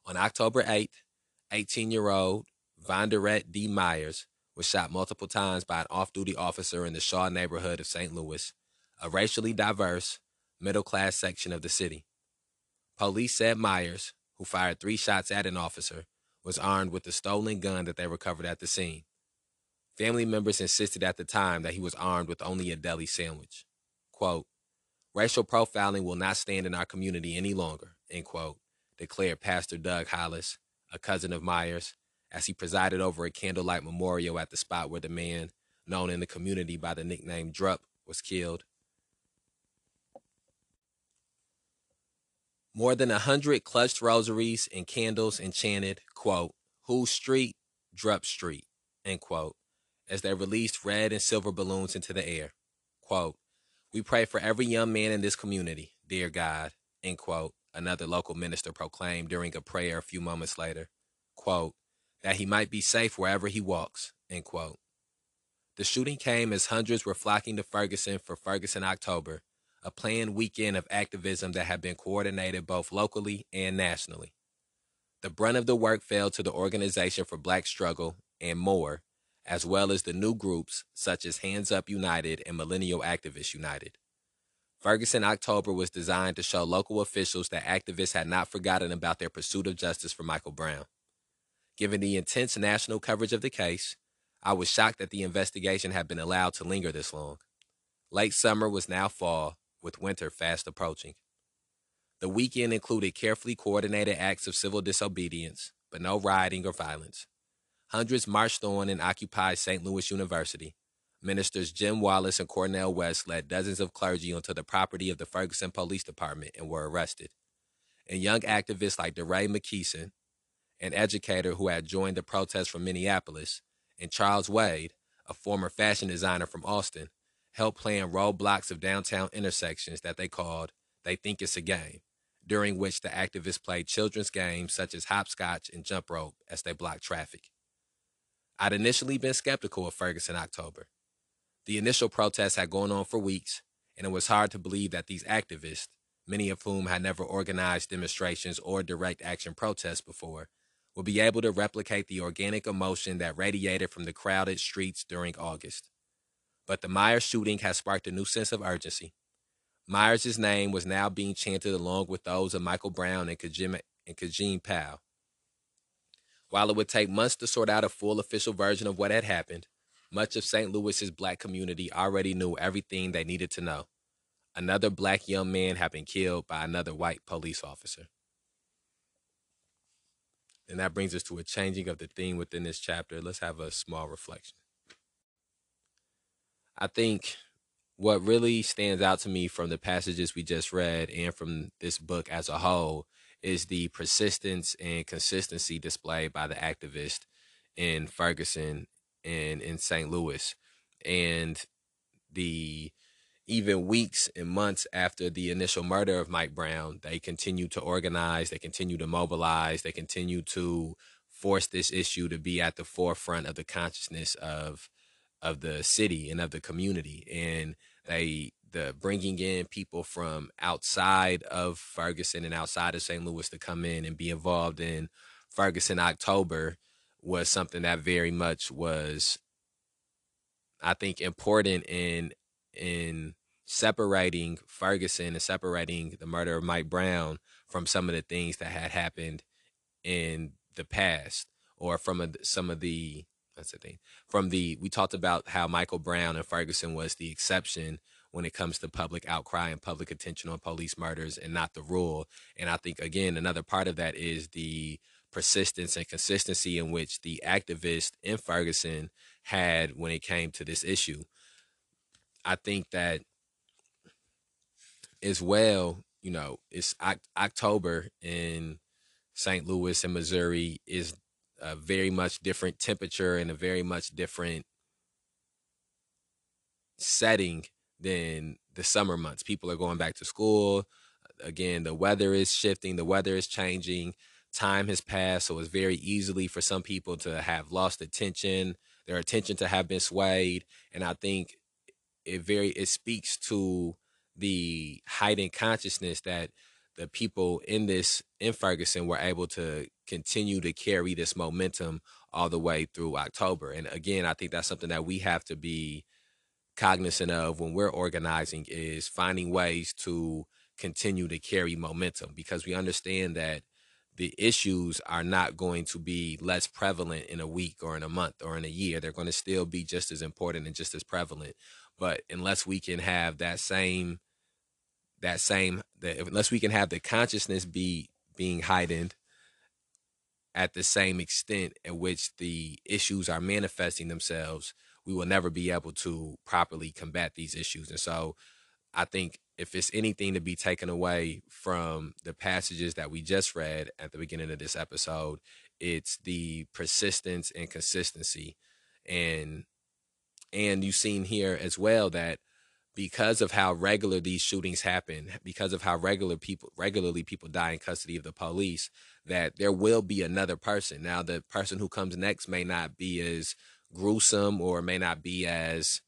On 0.06 0.16
October 0.16 0.62
8th, 0.62 1.02
18 1.52 1.90
year 1.90 2.08
old 2.08 2.46
Vonderrit 2.86 3.52
D. 3.52 3.68
Myers 3.68 4.26
was 4.56 4.66
shot 4.66 4.90
multiple 4.90 5.28
times 5.28 5.64
by 5.64 5.80
an 5.80 5.86
off 5.90 6.12
duty 6.12 6.34
officer 6.34 6.84
in 6.86 6.92
the 6.92 7.00
Shaw 7.00 7.28
neighborhood 7.28 7.80
of 7.80 7.86
St. 7.86 8.14
Louis, 8.14 8.52
a 9.02 9.08
racially 9.08 9.52
diverse, 9.52 10.18
middle 10.60 10.82
class 10.82 11.16
section 11.16 11.52
of 11.52 11.62
the 11.62 11.68
city. 11.68 12.04
Police 12.98 13.34
said 13.34 13.56
Myers, 13.56 14.12
who 14.38 14.44
fired 14.44 14.80
three 14.80 14.96
shots 14.96 15.30
at 15.30 15.46
an 15.46 15.56
officer, 15.56 16.04
was 16.44 16.58
armed 16.58 16.92
with 16.92 17.04
the 17.04 17.12
stolen 17.12 17.60
gun 17.60 17.84
that 17.84 17.96
they 17.96 18.06
recovered 18.06 18.46
at 18.46 18.60
the 18.60 18.66
scene. 18.66 19.04
Family 19.96 20.24
members 20.24 20.60
insisted 20.60 21.02
at 21.04 21.16
the 21.16 21.24
time 21.24 21.62
that 21.62 21.74
he 21.74 21.80
was 21.80 21.94
armed 21.94 22.28
with 22.28 22.42
only 22.42 22.70
a 22.70 22.76
deli 22.76 23.06
sandwich. 23.06 23.66
Quote, 24.12 24.46
racial 25.14 25.44
profiling 25.44 26.04
will 26.04 26.16
not 26.16 26.36
stand 26.36 26.66
in 26.66 26.74
our 26.74 26.86
community 26.86 27.36
any 27.36 27.54
longer, 27.54 27.96
end 28.10 28.24
quote, 28.24 28.58
declared 28.98 29.40
Pastor 29.40 29.76
Doug 29.76 30.08
Hollis, 30.08 30.58
a 30.92 30.98
cousin 30.98 31.32
of 31.32 31.42
Myers, 31.42 31.94
as 32.32 32.46
he 32.46 32.52
presided 32.52 33.00
over 33.00 33.24
a 33.24 33.30
candlelight 33.30 33.82
memorial 33.82 34.38
at 34.38 34.50
the 34.50 34.56
spot 34.56 34.90
where 34.90 35.00
the 35.00 35.08
man, 35.08 35.50
known 35.86 36.10
in 36.10 36.20
the 36.20 36.26
community 36.26 36.76
by 36.76 36.94
the 36.94 37.04
nickname 37.04 37.52
Drup, 37.52 37.78
was 38.06 38.20
killed. 38.20 38.64
More 42.74 42.94
than 42.94 43.10
a 43.10 43.18
hundred 43.18 43.64
clutched 43.64 44.00
rosaries 44.00 44.68
and 44.74 44.86
candles 44.86 45.40
and 45.40 45.52
chanted, 45.52 46.00
quote, 46.14 46.52
Whose 46.86 47.10
street? 47.10 47.56
Drup 47.94 48.24
Street, 48.24 48.66
end 49.04 49.20
quote, 49.20 49.56
as 50.08 50.22
they 50.22 50.32
released 50.32 50.84
red 50.84 51.12
and 51.12 51.20
silver 51.20 51.52
balloons 51.52 51.96
into 51.96 52.12
the 52.12 52.26
air. 52.26 52.52
Quote, 53.02 53.36
We 53.92 54.02
pray 54.02 54.24
for 54.24 54.38
every 54.40 54.66
young 54.66 54.92
man 54.92 55.10
in 55.10 55.20
this 55.20 55.36
community, 55.36 55.92
dear 56.08 56.30
God, 56.30 56.72
end 57.02 57.18
quote, 57.18 57.52
another 57.74 58.06
local 58.06 58.34
minister 58.34 58.72
proclaimed 58.72 59.28
during 59.28 59.54
a 59.56 59.60
prayer 59.60 59.98
a 59.98 60.02
few 60.02 60.20
moments 60.20 60.56
later. 60.56 60.88
Quote, 61.36 61.74
that 62.22 62.36
he 62.36 62.46
might 62.46 62.70
be 62.70 62.80
safe 62.80 63.18
wherever 63.18 63.48
he 63.48 63.60
walks, 63.60 64.12
end 64.28 64.44
quote. 64.44 64.78
The 65.76 65.84
shooting 65.84 66.16
came 66.16 66.52
as 66.52 66.66
hundreds 66.66 67.06
were 67.06 67.14
flocking 67.14 67.56
to 67.56 67.62
Ferguson 67.62 68.18
for 68.18 68.36
Ferguson 68.36 68.84
October, 68.84 69.42
a 69.82 69.90
planned 69.90 70.34
weekend 70.34 70.76
of 70.76 70.86
activism 70.90 71.52
that 71.52 71.64
had 71.64 71.80
been 71.80 71.94
coordinated 71.94 72.66
both 72.66 72.92
locally 72.92 73.46
and 73.52 73.76
nationally. 73.76 74.34
The 75.22 75.30
brunt 75.30 75.56
of 75.56 75.66
the 75.66 75.76
work 75.76 76.02
fell 76.02 76.30
to 76.30 76.42
the 76.42 76.52
Organization 76.52 77.24
for 77.24 77.38
Black 77.38 77.66
Struggle 77.66 78.16
and 78.40 78.58
more, 78.58 79.02
as 79.46 79.64
well 79.64 79.90
as 79.90 80.02
the 80.02 80.12
new 80.12 80.34
groups 80.34 80.84
such 80.94 81.24
as 81.24 81.38
Hands 81.38 81.70
Up 81.72 81.88
United 81.88 82.42
and 82.46 82.56
Millennial 82.56 83.00
Activists 83.00 83.54
United. 83.54 83.96
Ferguson 84.78 85.24
October 85.24 85.72
was 85.72 85.90
designed 85.90 86.36
to 86.36 86.42
show 86.42 86.64
local 86.64 87.02
officials 87.02 87.50
that 87.50 87.64
activists 87.64 88.14
had 88.14 88.26
not 88.26 88.48
forgotten 88.48 88.92
about 88.92 89.18
their 89.18 89.28
pursuit 89.28 89.66
of 89.66 89.76
justice 89.76 90.12
for 90.12 90.22
Michael 90.22 90.52
Brown. 90.52 90.86
Given 91.80 92.02
the 92.02 92.18
intense 92.18 92.58
national 92.58 93.00
coverage 93.00 93.32
of 93.32 93.40
the 93.40 93.48
case, 93.48 93.96
I 94.42 94.52
was 94.52 94.68
shocked 94.68 94.98
that 94.98 95.08
the 95.08 95.22
investigation 95.22 95.92
had 95.92 96.06
been 96.06 96.18
allowed 96.18 96.52
to 96.54 96.64
linger 96.64 96.92
this 96.92 97.14
long. 97.14 97.38
Late 98.12 98.34
summer 98.34 98.68
was 98.68 98.86
now 98.86 99.08
fall, 99.08 99.56
with 99.80 99.98
winter 99.98 100.28
fast 100.30 100.68
approaching. 100.68 101.14
The 102.20 102.28
weekend 102.28 102.74
included 102.74 103.14
carefully 103.14 103.54
coordinated 103.54 104.18
acts 104.18 104.46
of 104.46 104.54
civil 104.54 104.82
disobedience, 104.82 105.72
but 105.90 106.02
no 106.02 106.20
rioting 106.20 106.66
or 106.66 106.74
violence. 106.74 107.26
Hundreds 107.86 108.26
marched 108.26 108.62
on 108.62 108.90
and 108.90 109.00
occupied 109.00 109.56
St. 109.56 109.82
Louis 109.82 110.10
University. 110.10 110.74
Ministers 111.22 111.72
Jim 111.72 112.02
Wallis 112.02 112.40
and 112.40 112.48
Cornel 112.48 112.92
West 112.92 113.26
led 113.26 113.48
dozens 113.48 113.80
of 113.80 113.94
clergy 113.94 114.34
onto 114.34 114.52
the 114.52 114.64
property 114.64 115.08
of 115.08 115.16
the 115.16 115.24
Ferguson 115.24 115.70
Police 115.70 116.04
Department 116.04 116.50
and 116.58 116.68
were 116.68 116.90
arrested. 116.90 117.30
And 118.06 118.20
young 118.20 118.40
activists 118.40 118.98
like 118.98 119.14
DeRay 119.14 119.48
Mckesson, 119.48 120.10
an 120.80 120.94
educator 120.94 121.52
who 121.52 121.68
had 121.68 121.84
joined 121.84 122.16
the 122.16 122.22
protest 122.22 122.70
from 122.70 122.84
Minneapolis, 122.84 123.62
and 124.00 124.10
Charles 124.10 124.48
Wade, 124.48 124.94
a 125.28 125.34
former 125.34 125.68
fashion 125.68 126.08
designer 126.08 126.46
from 126.46 126.64
Austin, 126.64 127.08
helped 127.52 127.80
plan 127.80 128.10
roadblocks 128.12 128.70
of 128.70 128.80
downtown 128.80 129.28
intersections 129.32 130.00
that 130.00 130.16
they 130.16 130.28
called 130.28 130.72
They 131.04 131.16
Think 131.16 131.42
It's 131.42 131.56
a 131.56 131.60
Game, 131.60 132.00
during 132.46 132.78
which 132.78 133.00
the 133.00 133.08
activists 133.08 133.62
played 133.62 133.86
children's 133.86 134.30
games 134.30 134.72
such 134.72 134.94
as 134.94 135.06
hopscotch 135.06 135.70
and 135.72 135.84
jump 135.84 136.10
rope 136.10 136.34
as 136.48 136.62
they 136.62 136.72
blocked 136.72 137.02
traffic. 137.02 137.50
I'd 138.58 138.72
initially 138.72 139.18
been 139.18 139.34
skeptical 139.34 139.86
of 139.86 139.94
Ferguson 139.94 140.36
October. 140.36 140.86
The 141.66 141.78
initial 141.78 142.08
protests 142.08 142.56
had 142.56 142.70
gone 142.70 142.90
on 142.90 143.04
for 143.04 143.18
weeks, 143.18 143.62
and 143.96 144.06
it 144.06 144.10
was 144.10 144.28
hard 144.28 144.50
to 144.52 144.58
believe 144.58 144.92
that 144.92 145.06
these 145.06 145.24
activists, 145.24 145.88
many 146.26 146.48
of 146.48 146.62
whom 146.62 146.86
had 146.86 147.02
never 147.02 147.22
organized 147.22 147.90
demonstrations 147.90 148.58
or 148.58 148.82
direct 148.82 149.22
action 149.22 149.54
protests 149.54 150.00
before, 150.00 150.48
will 151.00 151.04
be 151.04 151.18
able 151.18 151.40
to 151.40 151.50
replicate 151.50 152.08
the 152.08 152.20
organic 152.20 152.66
emotion 152.66 153.16
that 153.16 153.38
radiated 153.38 153.88
from 153.88 154.04
the 154.04 154.12
crowded 154.12 154.60
streets 154.60 155.02
during 155.02 155.34
August. 155.38 155.88
But 156.66 156.82
the 156.82 156.88
Myers 156.88 157.22
shooting 157.22 157.56
has 157.60 157.78
sparked 157.78 158.06
a 158.06 158.10
new 158.10 158.26
sense 158.26 158.52
of 158.52 158.60
urgency. 158.60 159.14
Myers' 159.88 160.38
name 160.38 160.72
was 160.72 160.84
now 160.84 161.08
being 161.08 161.32
chanted 161.32 161.72
along 161.72 162.08
with 162.10 162.24
those 162.24 162.52
of 162.52 162.60
Michael 162.60 162.90
Brown 162.90 163.30
and 163.30 163.38
Kajim 163.38 163.80
and 164.06 164.14
Kajim 164.14 164.62
Powell. 164.62 165.00
While 166.50 166.68
it 166.68 166.76
would 166.76 166.88
take 166.88 167.08
months 167.08 167.36
to 167.36 167.46
sort 167.46 167.70
out 167.70 167.82
a 167.82 167.88
full 167.88 168.20
official 168.20 168.52
version 168.52 168.86
of 168.86 168.98
what 168.98 169.10
had 169.10 169.24
happened, 169.24 169.68
much 170.12 170.36
of 170.36 170.44
St. 170.44 170.70
Louis's 170.70 171.10
black 171.10 171.38
community 171.38 171.90
already 171.90 172.34
knew 172.34 172.58
everything 172.58 173.12
they 173.12 173.24
needed 173.24 173.50
to 173.52 173.62
know. 173.62 173.86
Another 174.54 174.90
black 174.90 175.26
young 175.26 175.50
man 175.50 175.76
had 175.76 175.92
been 175.92 176.04
killed 176.04 176.46
by 176.46 176.62
another 176.62 176.92
white 176.92 177.24
police 177.24 177.64
officer. 177.64 178.08
And 180.70 180.80
that 180.80 180.94
brings 180.94 181.14
us 181.14 181.22
to 181.24 181.38
a 181.38 181.44
changing 181.44 181.88
of 181.88 181.98
the 181.98 182.06
theme 182.06 182.36
within 182.36 182.62
this 182.62 182.78
chapter. 182.78 183.20
Let's 183.20 183.40
have 183.40 183.60
a 183.60 183.70
small 183.70 184.08
reflection. 184.08 184.56
I 186.78 186.86
think 186.86 187.36
what 187.96 188.22
really 188.22 188.62
stands 188.62 189.02
out 189.02 189.18
to 189.20 189.28
me 189.28 189.46
from 189.48 189.68
the 189.68 189.76
passages 189.76 190.34
we 190.34 190.42
just 190.42 190.72
read 190.72 191.10
and 191.10 191.34
from 191.34 191.70
this 191.80 191.98
book 191.98 192.30
as 192.30 192.48
a 192.48 192.58
whole 192.58 193.06
is 193.42 193.66
the 193.66 193.88
persistence 193.88 194.74
and 194.80 195.06
consistency 195.06 195.78
displayed 195.78 196.32
by 196.32 196.46
the 196.46 196.54
activist 196.54 197.20
in 197.76 198.06
Ferguson 198.06 198.86
and 199.24 199.60
in 199.60 199.76
St. 199.76 200.10
Louis. 200.10 200.54
And 201.04 201.62
the 202.32 202.92
even 203.50 203.86
weeks 203.86 204.30
and 204.36 204.48
months 204.48 204.86
after 204.92 205.28
the 205.28 205.50
initial 205.50 205.82
murder 205.82 206.20
of 206.20 206.28
Mike 206.28 206.54
Brown, 206.54 207.00
they 207.02 207.18
continue 207.18 207.68
to 207.68 207.80
organize, 207.80 208.50
they 208.50 208.58
continue 208.58 208.96
to 208.96 209.06
mobilize, 209.06 209.82
they 209.82 209.92
continue 209.92 210.40
to 210.42 210.94
force 211.28 211.66
this 211.66 211.92
issue 211.92 212.28
to 212.28 212.38
be 212.38 212.60
at 212.60 212.76
the 212.76 212.84
forefront 212.84 213.46
of 213.46 213.56
the 213.56 213.64
consciousness 213.64 214.34
of 214.36 214.88
of 215.42 215.60
the 215.60 215.82
city 215.82 216.30
and 216.30 216.38
of 216.38 216.50
the 216.50 216.60
community 216.60 217.24
and 217.32 217.74
they 218.06 218.52
the 218.72 218.94
bringing 219.00 219.38
in 219.38 219.64
people 219.66 220.04
from 220.04 220.50
outside 220.60 221.42
of 221.44 221.78
Ferguson 221.78 222.44
and 222.44 222.52
outside 222.52 222.94
of 222.94 223.02
St. 223.02 223.24
Louis 223.24 223.48
to 223.48 223.58
come 223.58 223.86
in 223.86 224.04
and 224.04 224.18
be 224.18 224.30
involved 224.30 224.80
in 224.80 225.08
Ferguson 225.48 225.98
October 225.98 226.76
was 227.22 227.48
something 227.48 227.82
that 227.82 228.00
very 228.00 228.30
much 228.30 228.70
was 228.70 229.38
I 230.82 230.92
think 230.92 231.22
important 231.22 231.84
in 231.88 232.32
in 232.74 233.34
separating 233.72 234.58
Ferguson 234.66 235.28
and 235.28 235.40
separating 235.40 236.16
the 236.18 236.26
murder 236.26 236.56
of 236.56 236.64
Mike 236.64 236.90
Brown 236.90 237.38
from 237.68 237.86
some 237.86 238.08
of 238.08 238.16
the 238.16 238.20
things 238.20 238.56
that 238.56 238.66
had 238.66 238.90
happened 238.90 239.44
in 240.02 240.54
the 240.74 240.84
past 240.84 241.46
or 241.76 241.96
from 241.96 242.20
a, 242.20 242.30
some 242.42 242.68
of 242.68 242.80
the 242.80 243.24
that's 243.54 243.70
the 243.70 243.78
thing 243.78 243.98
from 244.28 244.48
the 244.48 244.76
we 244.80 244.88
talked 244.88 245.14
about 245.14 245.50
how 245.50 245.68
Michael 245.68 246.00
Brown 246.00 246.34
and 246.34 246.44
Ferguson 246.44 246.94
was 246.94 247.14
the 247.14 247.30
exception 247.30 248.00
when 248.32 248.44
it 248.44 248.52
comes 248.52 248.80
to 248.80 248.88
public 248.88 249.24
outcry 249.28 249.68
and 249.68 249.80
public 249.80 250.10
attention 250.10 250.50
on 250.50 250.58
police 250.58 250.98
murders 250.98 251.38
and 251.38 251.54
not 251.54 251.74
the 251.74 251.82
rule. 251.82 252.26
And 252.56 252.68
I 252.68 252.76
think 252.76 252.98
again 252.98 253.36
another 253.36 253.62
part 253.62 253.86
of 253.86 253.94
that 253.96 254.16
is 254.16 254.48
the 254.48 254.98
persistence 255.30 255.96
and 255.96 256.08
consistency 256.08 256.76
in 256.76 256.90
which 256.90 257.20
the 257.20 257.40
activists 257.46 258.14
in 258.20 258.36
Ferguson 258.36 259.10
had 259.44 259.92
when 259.96 260.10
it 260.10 260.22
came 260.22 260.50
to 260.50 260.64
this 260.64 260.82
issue. 260.82 261.22
I 262.44 262.56
think 262.56 262.90
that 262.90 263.20
as 265.22 265.42
well, 265.42 266.04
you 266.22 266.30
know, 266.30 266.58
it's 266.70 266.94
October 267.36 268.08
in 268.22 268.78
St. 269.34 269.66
Louis 269.66 270.02
and 270.04 270.14
Missouri 270.14 270.80
is 270.86 271.14
a 271.60 271.76
very 271.76 272.10
much 272.10 272.40
different 272.40 272.78
temperature 272.78 273.36
and 273.36 273.50
a 273.50 273.54
very 273.54 273.82
much 273.82 274.08
different 274.08 274.64
setting 276.98 277.64
than 277.98 278.56
the 278.74 278.84
summer 278.84 279.16
months. 279.16 279.42
People 279.42 279.70
are 279.70 279.76
going 279.76 279.98
back 279.98 280.14
to 280.16 280.24
school. 280.24 280.84
Again, 281.42 281.84
the 281.84 281.94
weather 281.94 282.34
is 282.34 282.52
shifting, 282.52 282.96
the 282.96 283.04
weather 283.04 283.34
is 283.34 283.46
changing, 283.46 284.14
time 284.52 284.88
has 284.88 285.00
passed, 285.00 285.46
so 285.46 285.58
it's 285.58 285.68
very 285.68 285.96
easily 285.96 286.46
for 286.46 286.60
some 286.60 286.82
people 286.82 287.16
to 287.18 287.40
have 287.40 287.72
lost 287.72 288.02
attention, 288.02 288.76
their 289.06 289.16
attention 289.16 289.56
to 289.56 289.68
have 289.68 289.88
been 289.88 290.00
swayed, 290.00 290.64
and 290.92 291.02
I 291.02 291.14
think 291.14 291.56
it 292.26 292.42
very 292.42 292.68
it 292.70 292.88
speaks 292.88 293.38
to 293.38 293.96
the 294.36 295.02
heightened 295.06 295.52
consciousness 295.52 296.20
that 296.22 296.50
the 296.96 297.08
people 297.08 297.60
in 297.66 297.86
this 297.86 298.22
in 298.40 298.52
Ferguson 298.52 299.06
were 299.06 299.18
able 299.18 299.46
to 299.48 299.86
continue 300.06 300.60
to 300.60 300.72
carry 300.72 301.14
this 301.14 301.36
momentum 301.36 302.00
all 302.32 302.48
the 302.48 302.58
way 302.58 302.84
through 302.84 303.16
October. 303.16 303.72
And 303.72 303.86
again, 303.88 304.26
I 304.26 304.34
think 304.34 304.50
that's 304.50 304.68
something 304.68 304.90
that 304.90 305.04
we 305.04 305.18
have 305.18 305.44
to 305.44 305.56
be 305.56 306.04
cognizant 306.76 307.30
of 307.30 307.60
when 307.60 307.74
we're 307.74 307.90
organizing 307.90 308.64
is 308.68 309.08
finding 309.08 309.50
ways 309.50 309.92
to 309.92 310.44
continue 310.78 311.28
to 311.28 311.38
carry 311.38 311.76
momentum 311.76 312.32
because 312.34 312.64
we 312.64 312.74
understand 312.74 313.36
that 313.36 313.62
the 314.16 314.34
issues 314.38 315.00
are 315.06 315.24
not 315.24 315.56
going 315.56 315.84
to 315.84 315.98
be 315.98 316.38
less 316.40 316.66
prevalent 316.66 317.24
in 317.26 317.40
a 317.40 317.46
week 317.46 317.76
or 317.82 317.96
in 317.96 318.02
a 318.02 318.08
month 318.08 318.34
or 318.44 318.56
in 318.56 318.64
a 318.64 318.68
year. 318.68 319.00
They're 319.00 319.12
going 319.12 319.26
to 319.26 319.32
still 319.32 319.66
be 319.66 319.84
just 319.84 320.10
as 320.10 320.22
important 320.22 320.66
and 320.66 320.76
just 320.76 320.94
as 320.94 321.02
prevalent. 321.02 321.54
But 322.00 322.22
unless 322.30 322.66
we 322.66 322.80
can 322.80 322.98
have 322.98 323.38
that 323.38 323.60
same 323.60 324.18
that 325.20 325.38
same 325.38 325.82
that 326.00 326.18
unless 326.18 326.50
we 326.50 326.58
can 326.58 326.70
have 326.70 326.88
the 326.88 326.98
consciousness 326.98 327.66
be 327.66 328.08
being 328.36 328.62
heightened 328.62 329.14
at 330.54 330.72
the 330.72 330.82
same 330.82 331.20
extent 331.20 331.74
in 331.84 331.98
which 331.98 332.34
the 332.38 332.78
issues 332.86 333.28
are 333.28 333.40
manifesting 333.40 334.08
themselves, 334.08 334.72
we 335.04 335.12
will 335.12 335.26
never 335.26 335.50
be 335.50 335.70
able 335.70 335.92
to 335.92 336.36
properly 336.46 336.90
combat 336.90 337.32
these 337.36 337.54
issues. 337.54 337.90
And 337.90 338.00
so 338.00 338.34
I 338.94 339.04
think 339.04 339.38
if 339.58 339.74
it's 339.74 339.90
anything 339.92 340.34
to 340.34 340.40
be 340.40 340.56
taken 340.56 340.88
away 340.88 341.42
from 341.48 342.14
the 342.24 342.32
passages 342.32 342.94
that 342.94 343.10
we 343.10 343.22
just 343.22 343.54
read 343.54 343.90
at 343.98 344.10
the 344.10 344.18
beginning 344.18 344.50
of 344.50 344.58
this 344.58 344.74
episode, 344.74 345.38
it's 345.78 346.18
the 346.24 346.66
persistence 346.72 347.52
and 347.54 347.70
consistency. 347.70 348.56
And 349.06 349.64
and 350.52 350.82
you've 350.84 350.94
seen 350.94 351.24
here 351.24 351.58
as 351.60 351.78
well 351.78 352.10
that 352.10 352.38
because 352.94 353.40
of 353.40 353.52
how 353.52 353.72
regular 353.72 354.20
these 354.20 354.42
shootings 354.42 354.82
happen, 354.82 355.30
because 355.44 355.72
of 355.72 355.82
how 355.82 355.96
regular 355.96 356.36
people 356.36 356.70
regularly 356.76 357.22
people 357.22 357.48
die 357.48 357.70
in 357.72 357.78
custody 357.78 358.16
of 358.16 358.24
the 358.24 358.32
police, 358.32 358.90
that 359.24 359.56
there 359.56 359.72
will 359.72 360.02
be 360.02 360.22
another 360.22 360.56
person. 360.56 361.02
Now 361.02 361.22
the 361.22 361.42
person 361.50 361.78
who 361.78 361.88
comes 361.88 362.16
next 362.16 362.48
may 362.48 362.64
not 362.64 362.96
be 362.96 363.20
as 363.20 363.54
gruesome 363.94 364.60
or 364.60 364.82
may 364.82 364.98
not 364.98 365.22
be 365.22 365.46
as 365.46 366.00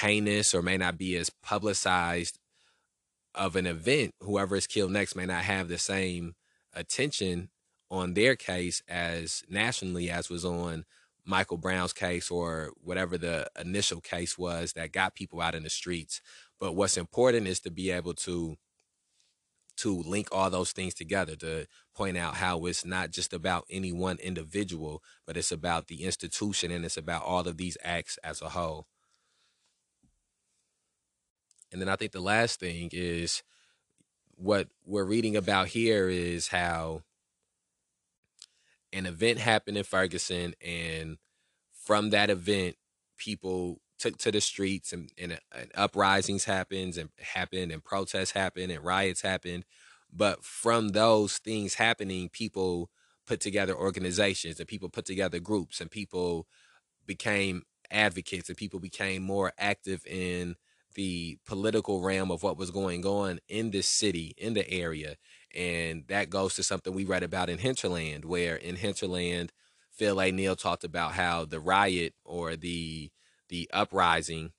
heinous 0.00 0.54
or 0.54 0.62
may 0.62 0.76
not 0.76 0.96
be 0.96 1.16
as 1.16 1.30
publicized 1.42 2.38
of 3.34 3.56
an 3.56 3.66
event. 3.66 4.12
Whoever 4.20 4.56
is 4.56 4.66
killed 4.66 4.92
next 4.92 5.16
may 5.16 5.26
not 5.26 5.44
have 5.44 5.68
the 5.68 5.78
same 5.78 6.34
attention 6.74 7.50
on 7.90 8.14
their 8.14 8.36
case 8.36 8.82
as 8.88 9.42
nationally 9.48 10.10
as 10.10 10.30
was 10.30 10.44
on 10.44 10.84
Michael 11.30 11.56
Brown's 11.56 11.94
case 11.94 12.30
or 12.30 12.72
whatever 12.82 13.16
the 13.16 13.48
initial 13.58 14.00
case 14.02 14.36
was 14.36 14.74
that 14.74 14.92
got 14.92 15.14
people 15.14 15.40
out 15.40 15.54
in 15.54 15.62
the 15.62 15.70
streets. 15.70 16.20
But 16.58 16.74
what's 16.74 16.98
important 16.98 17.46
is 17.46 17.60
to 17.60 17.70
be 17.70 17.90
able 17.90 18.14
to 18.14 18.56
to 19.78 20.02
link 20.02 20.28
all 20.30 20.50
those 20.50 20.72
things 20.72 20.92
together 20.92 21.34
to 21.36 21.66
point 21.94 22.18
out 22.18 22.34
how 22.34 22.66
it's 22.66 22.84
not 22.84 23.12
just 23.12 23.32
about 23.32 23.64
any 23.70 23.92
one 23.92 24.18
individual, 24.18 25.02
but 25.26 25.38
it's 25.38 25.52
about 25.52 25.86
the 25.86 26.02
institution 26.02 26.70
and 26.70 26.84
it's 26.84 26.98
about 26.98 27.22
all 27.22 27.48
of 27.48 27.56
these 27.56 27.78
acts 27.82 28.18
as 28.22 28.42
a 28.42 28.50
whole. 28.50 28.86
And 31.72 31.80
then 31.80 31.88
I 31.88 31.96
think 31.96 32.12
the 32.12 32.20
last 32.20 32.60
thing 32.60 32.90
is 32.92 33.42
what 34.34 34.68
we're 34.84 35.04
reading 35.04 35.36
about 35.36 35.68
here 35.68 36.10
is 36.10 36.48
how 36.48 37.02
an 38.92 39.06
event 39.06 39.38
happened 39.38 39.76
in 39.76 39.84
Ferguson, 39.84 40.54
and 40.64 41.18
from 41.72 42.10
that 42.10 42.30
event, 42.30 42.76
people 43.16 43.80
took 43.98 44.16
to 44.18 44.32
the 44.32 44.40
streets, 44.40 44.92
and, 44.92 45.10
and, 45.18 45.38
and 45.54 45.70
uprisings 45.74 46.44
happened, 46.44 46.96
and 46.96 47.10
happened, 47.18 47.70
and 47.72 47.84
protests 47.84 48.32
happened, 48.32 48.72
and 48.72 48.84
riots 48.84 49.22
happened. 49.22 49.64
But 50.12 50.44
from 50.44 50.88
those 50.88 51.38
things 51.38 51.74
happening, 51.74 52.28
people 52.30 52.90
put 53.26 53.40
together 53.40 53.74
organizations, 53.74 54.58
and 54.58 54.68
people 54.68 54.88
put 54.88 55.04
together 55.04 55.38
groups, 55.38 55.80
and 55.80 55.90
people 55.90 56.46
became 57.06 57.62
advocates, 57.90 58.48
and 58.48 58.56
people 58.56 58.80
became 58.80 59.22
more 59.22 59.52
active 59.58 60.04
in 60.06 60.56
the 60.94 61.38
political 61.46 62.00
realm 62.00 62.30
of 62.30 62.42
what 62.42 62.56
was 62.56 62.70
going 62.70 63.06
on 63.06 63.38
in 63.48 63.70
this 63.70 63.86
city, 63.86 64.34
in 64.36 64.54
the 64.54 64.68
area. 64.70 65.16
And 65.54 66.04
that 66.08 66.30
goes 66.30 66.54
to 66.54 66.62
something 66.62 66.92
we 66.92 67.04
read 67.04 67.22
about 67.22 67.50
in 67.50 67.58
Hinterland, 67.58 68.24
where 68.24 68.56
in 68.56 68.76
Hinterland, 68.76 69.52
Phil 69.90 70.20
A. 70.20 70.30
Neel 70.30 70.56
talked 70.56 70.84
about 70.84 71.12
how 71.12 71.44
the 71.44 71.60
riot 71.60 72.14
or 72.24 72.56
the 72.56 73.10
the 73.48 73.68
uprising 73.72 74.52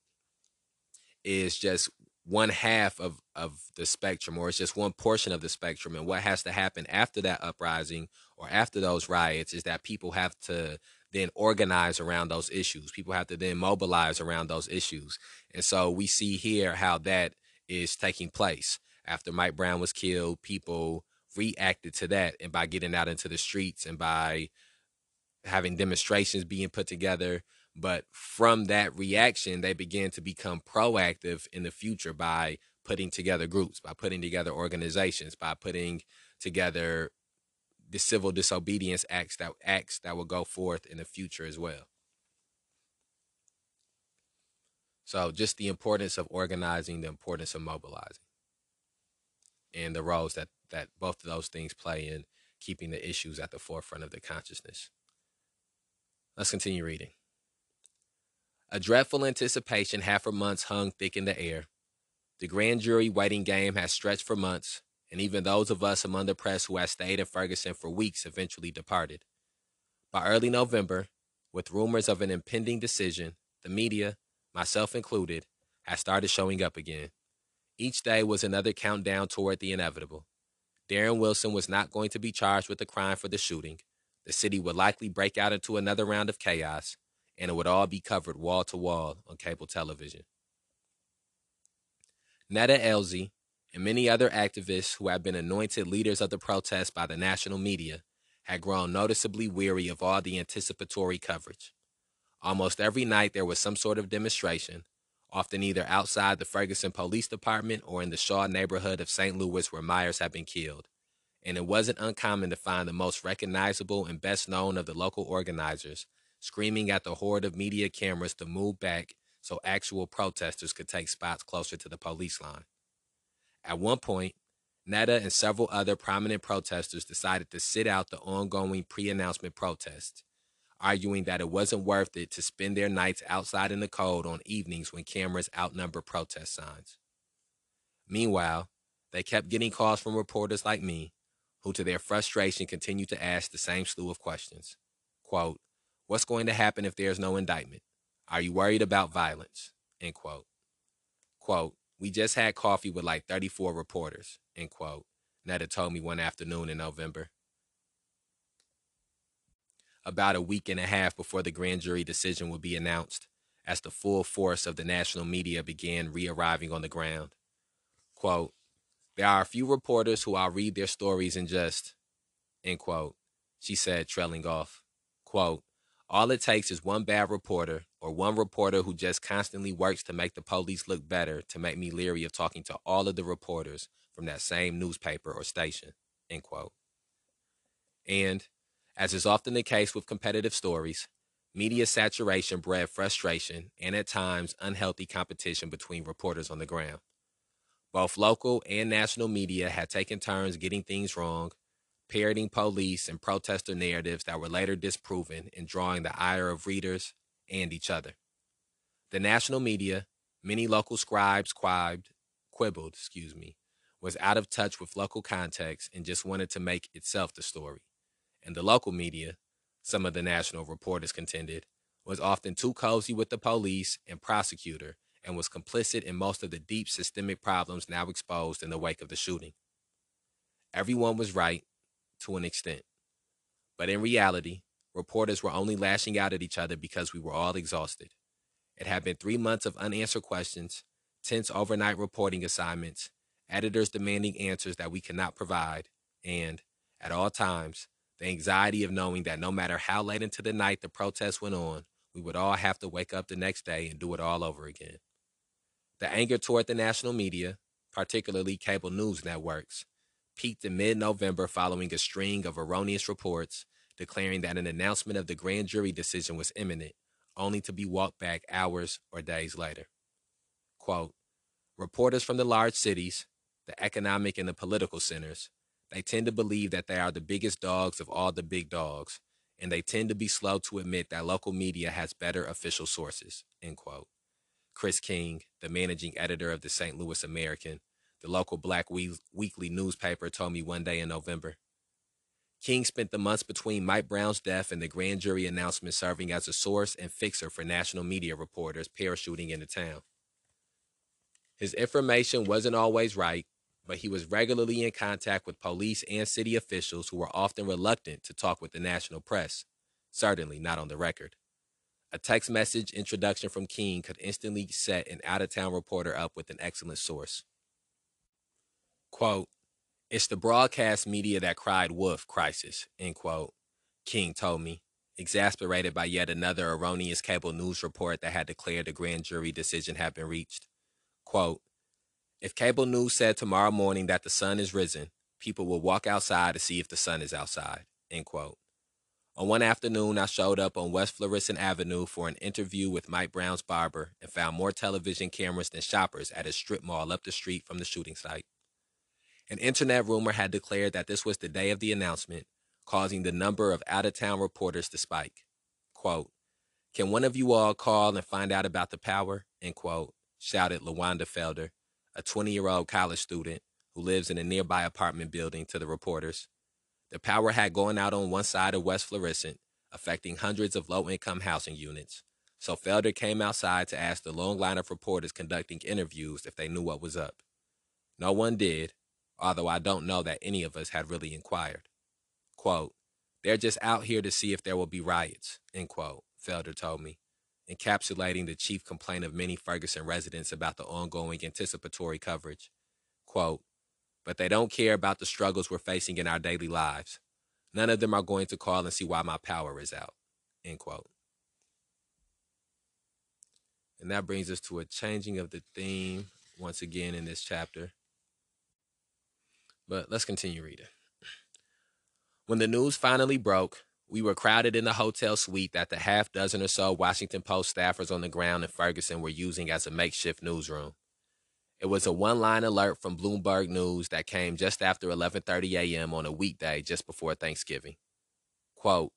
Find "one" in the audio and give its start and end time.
2.26-2.50, 4.76-4.92, 123.80-124.00, 156.02-156.20, 176.84-177.04, 178.12-178.36, 290.62-290.84, 339.48-339.62, 357.12-357.24, 368.30-368.46, 378.32-378.56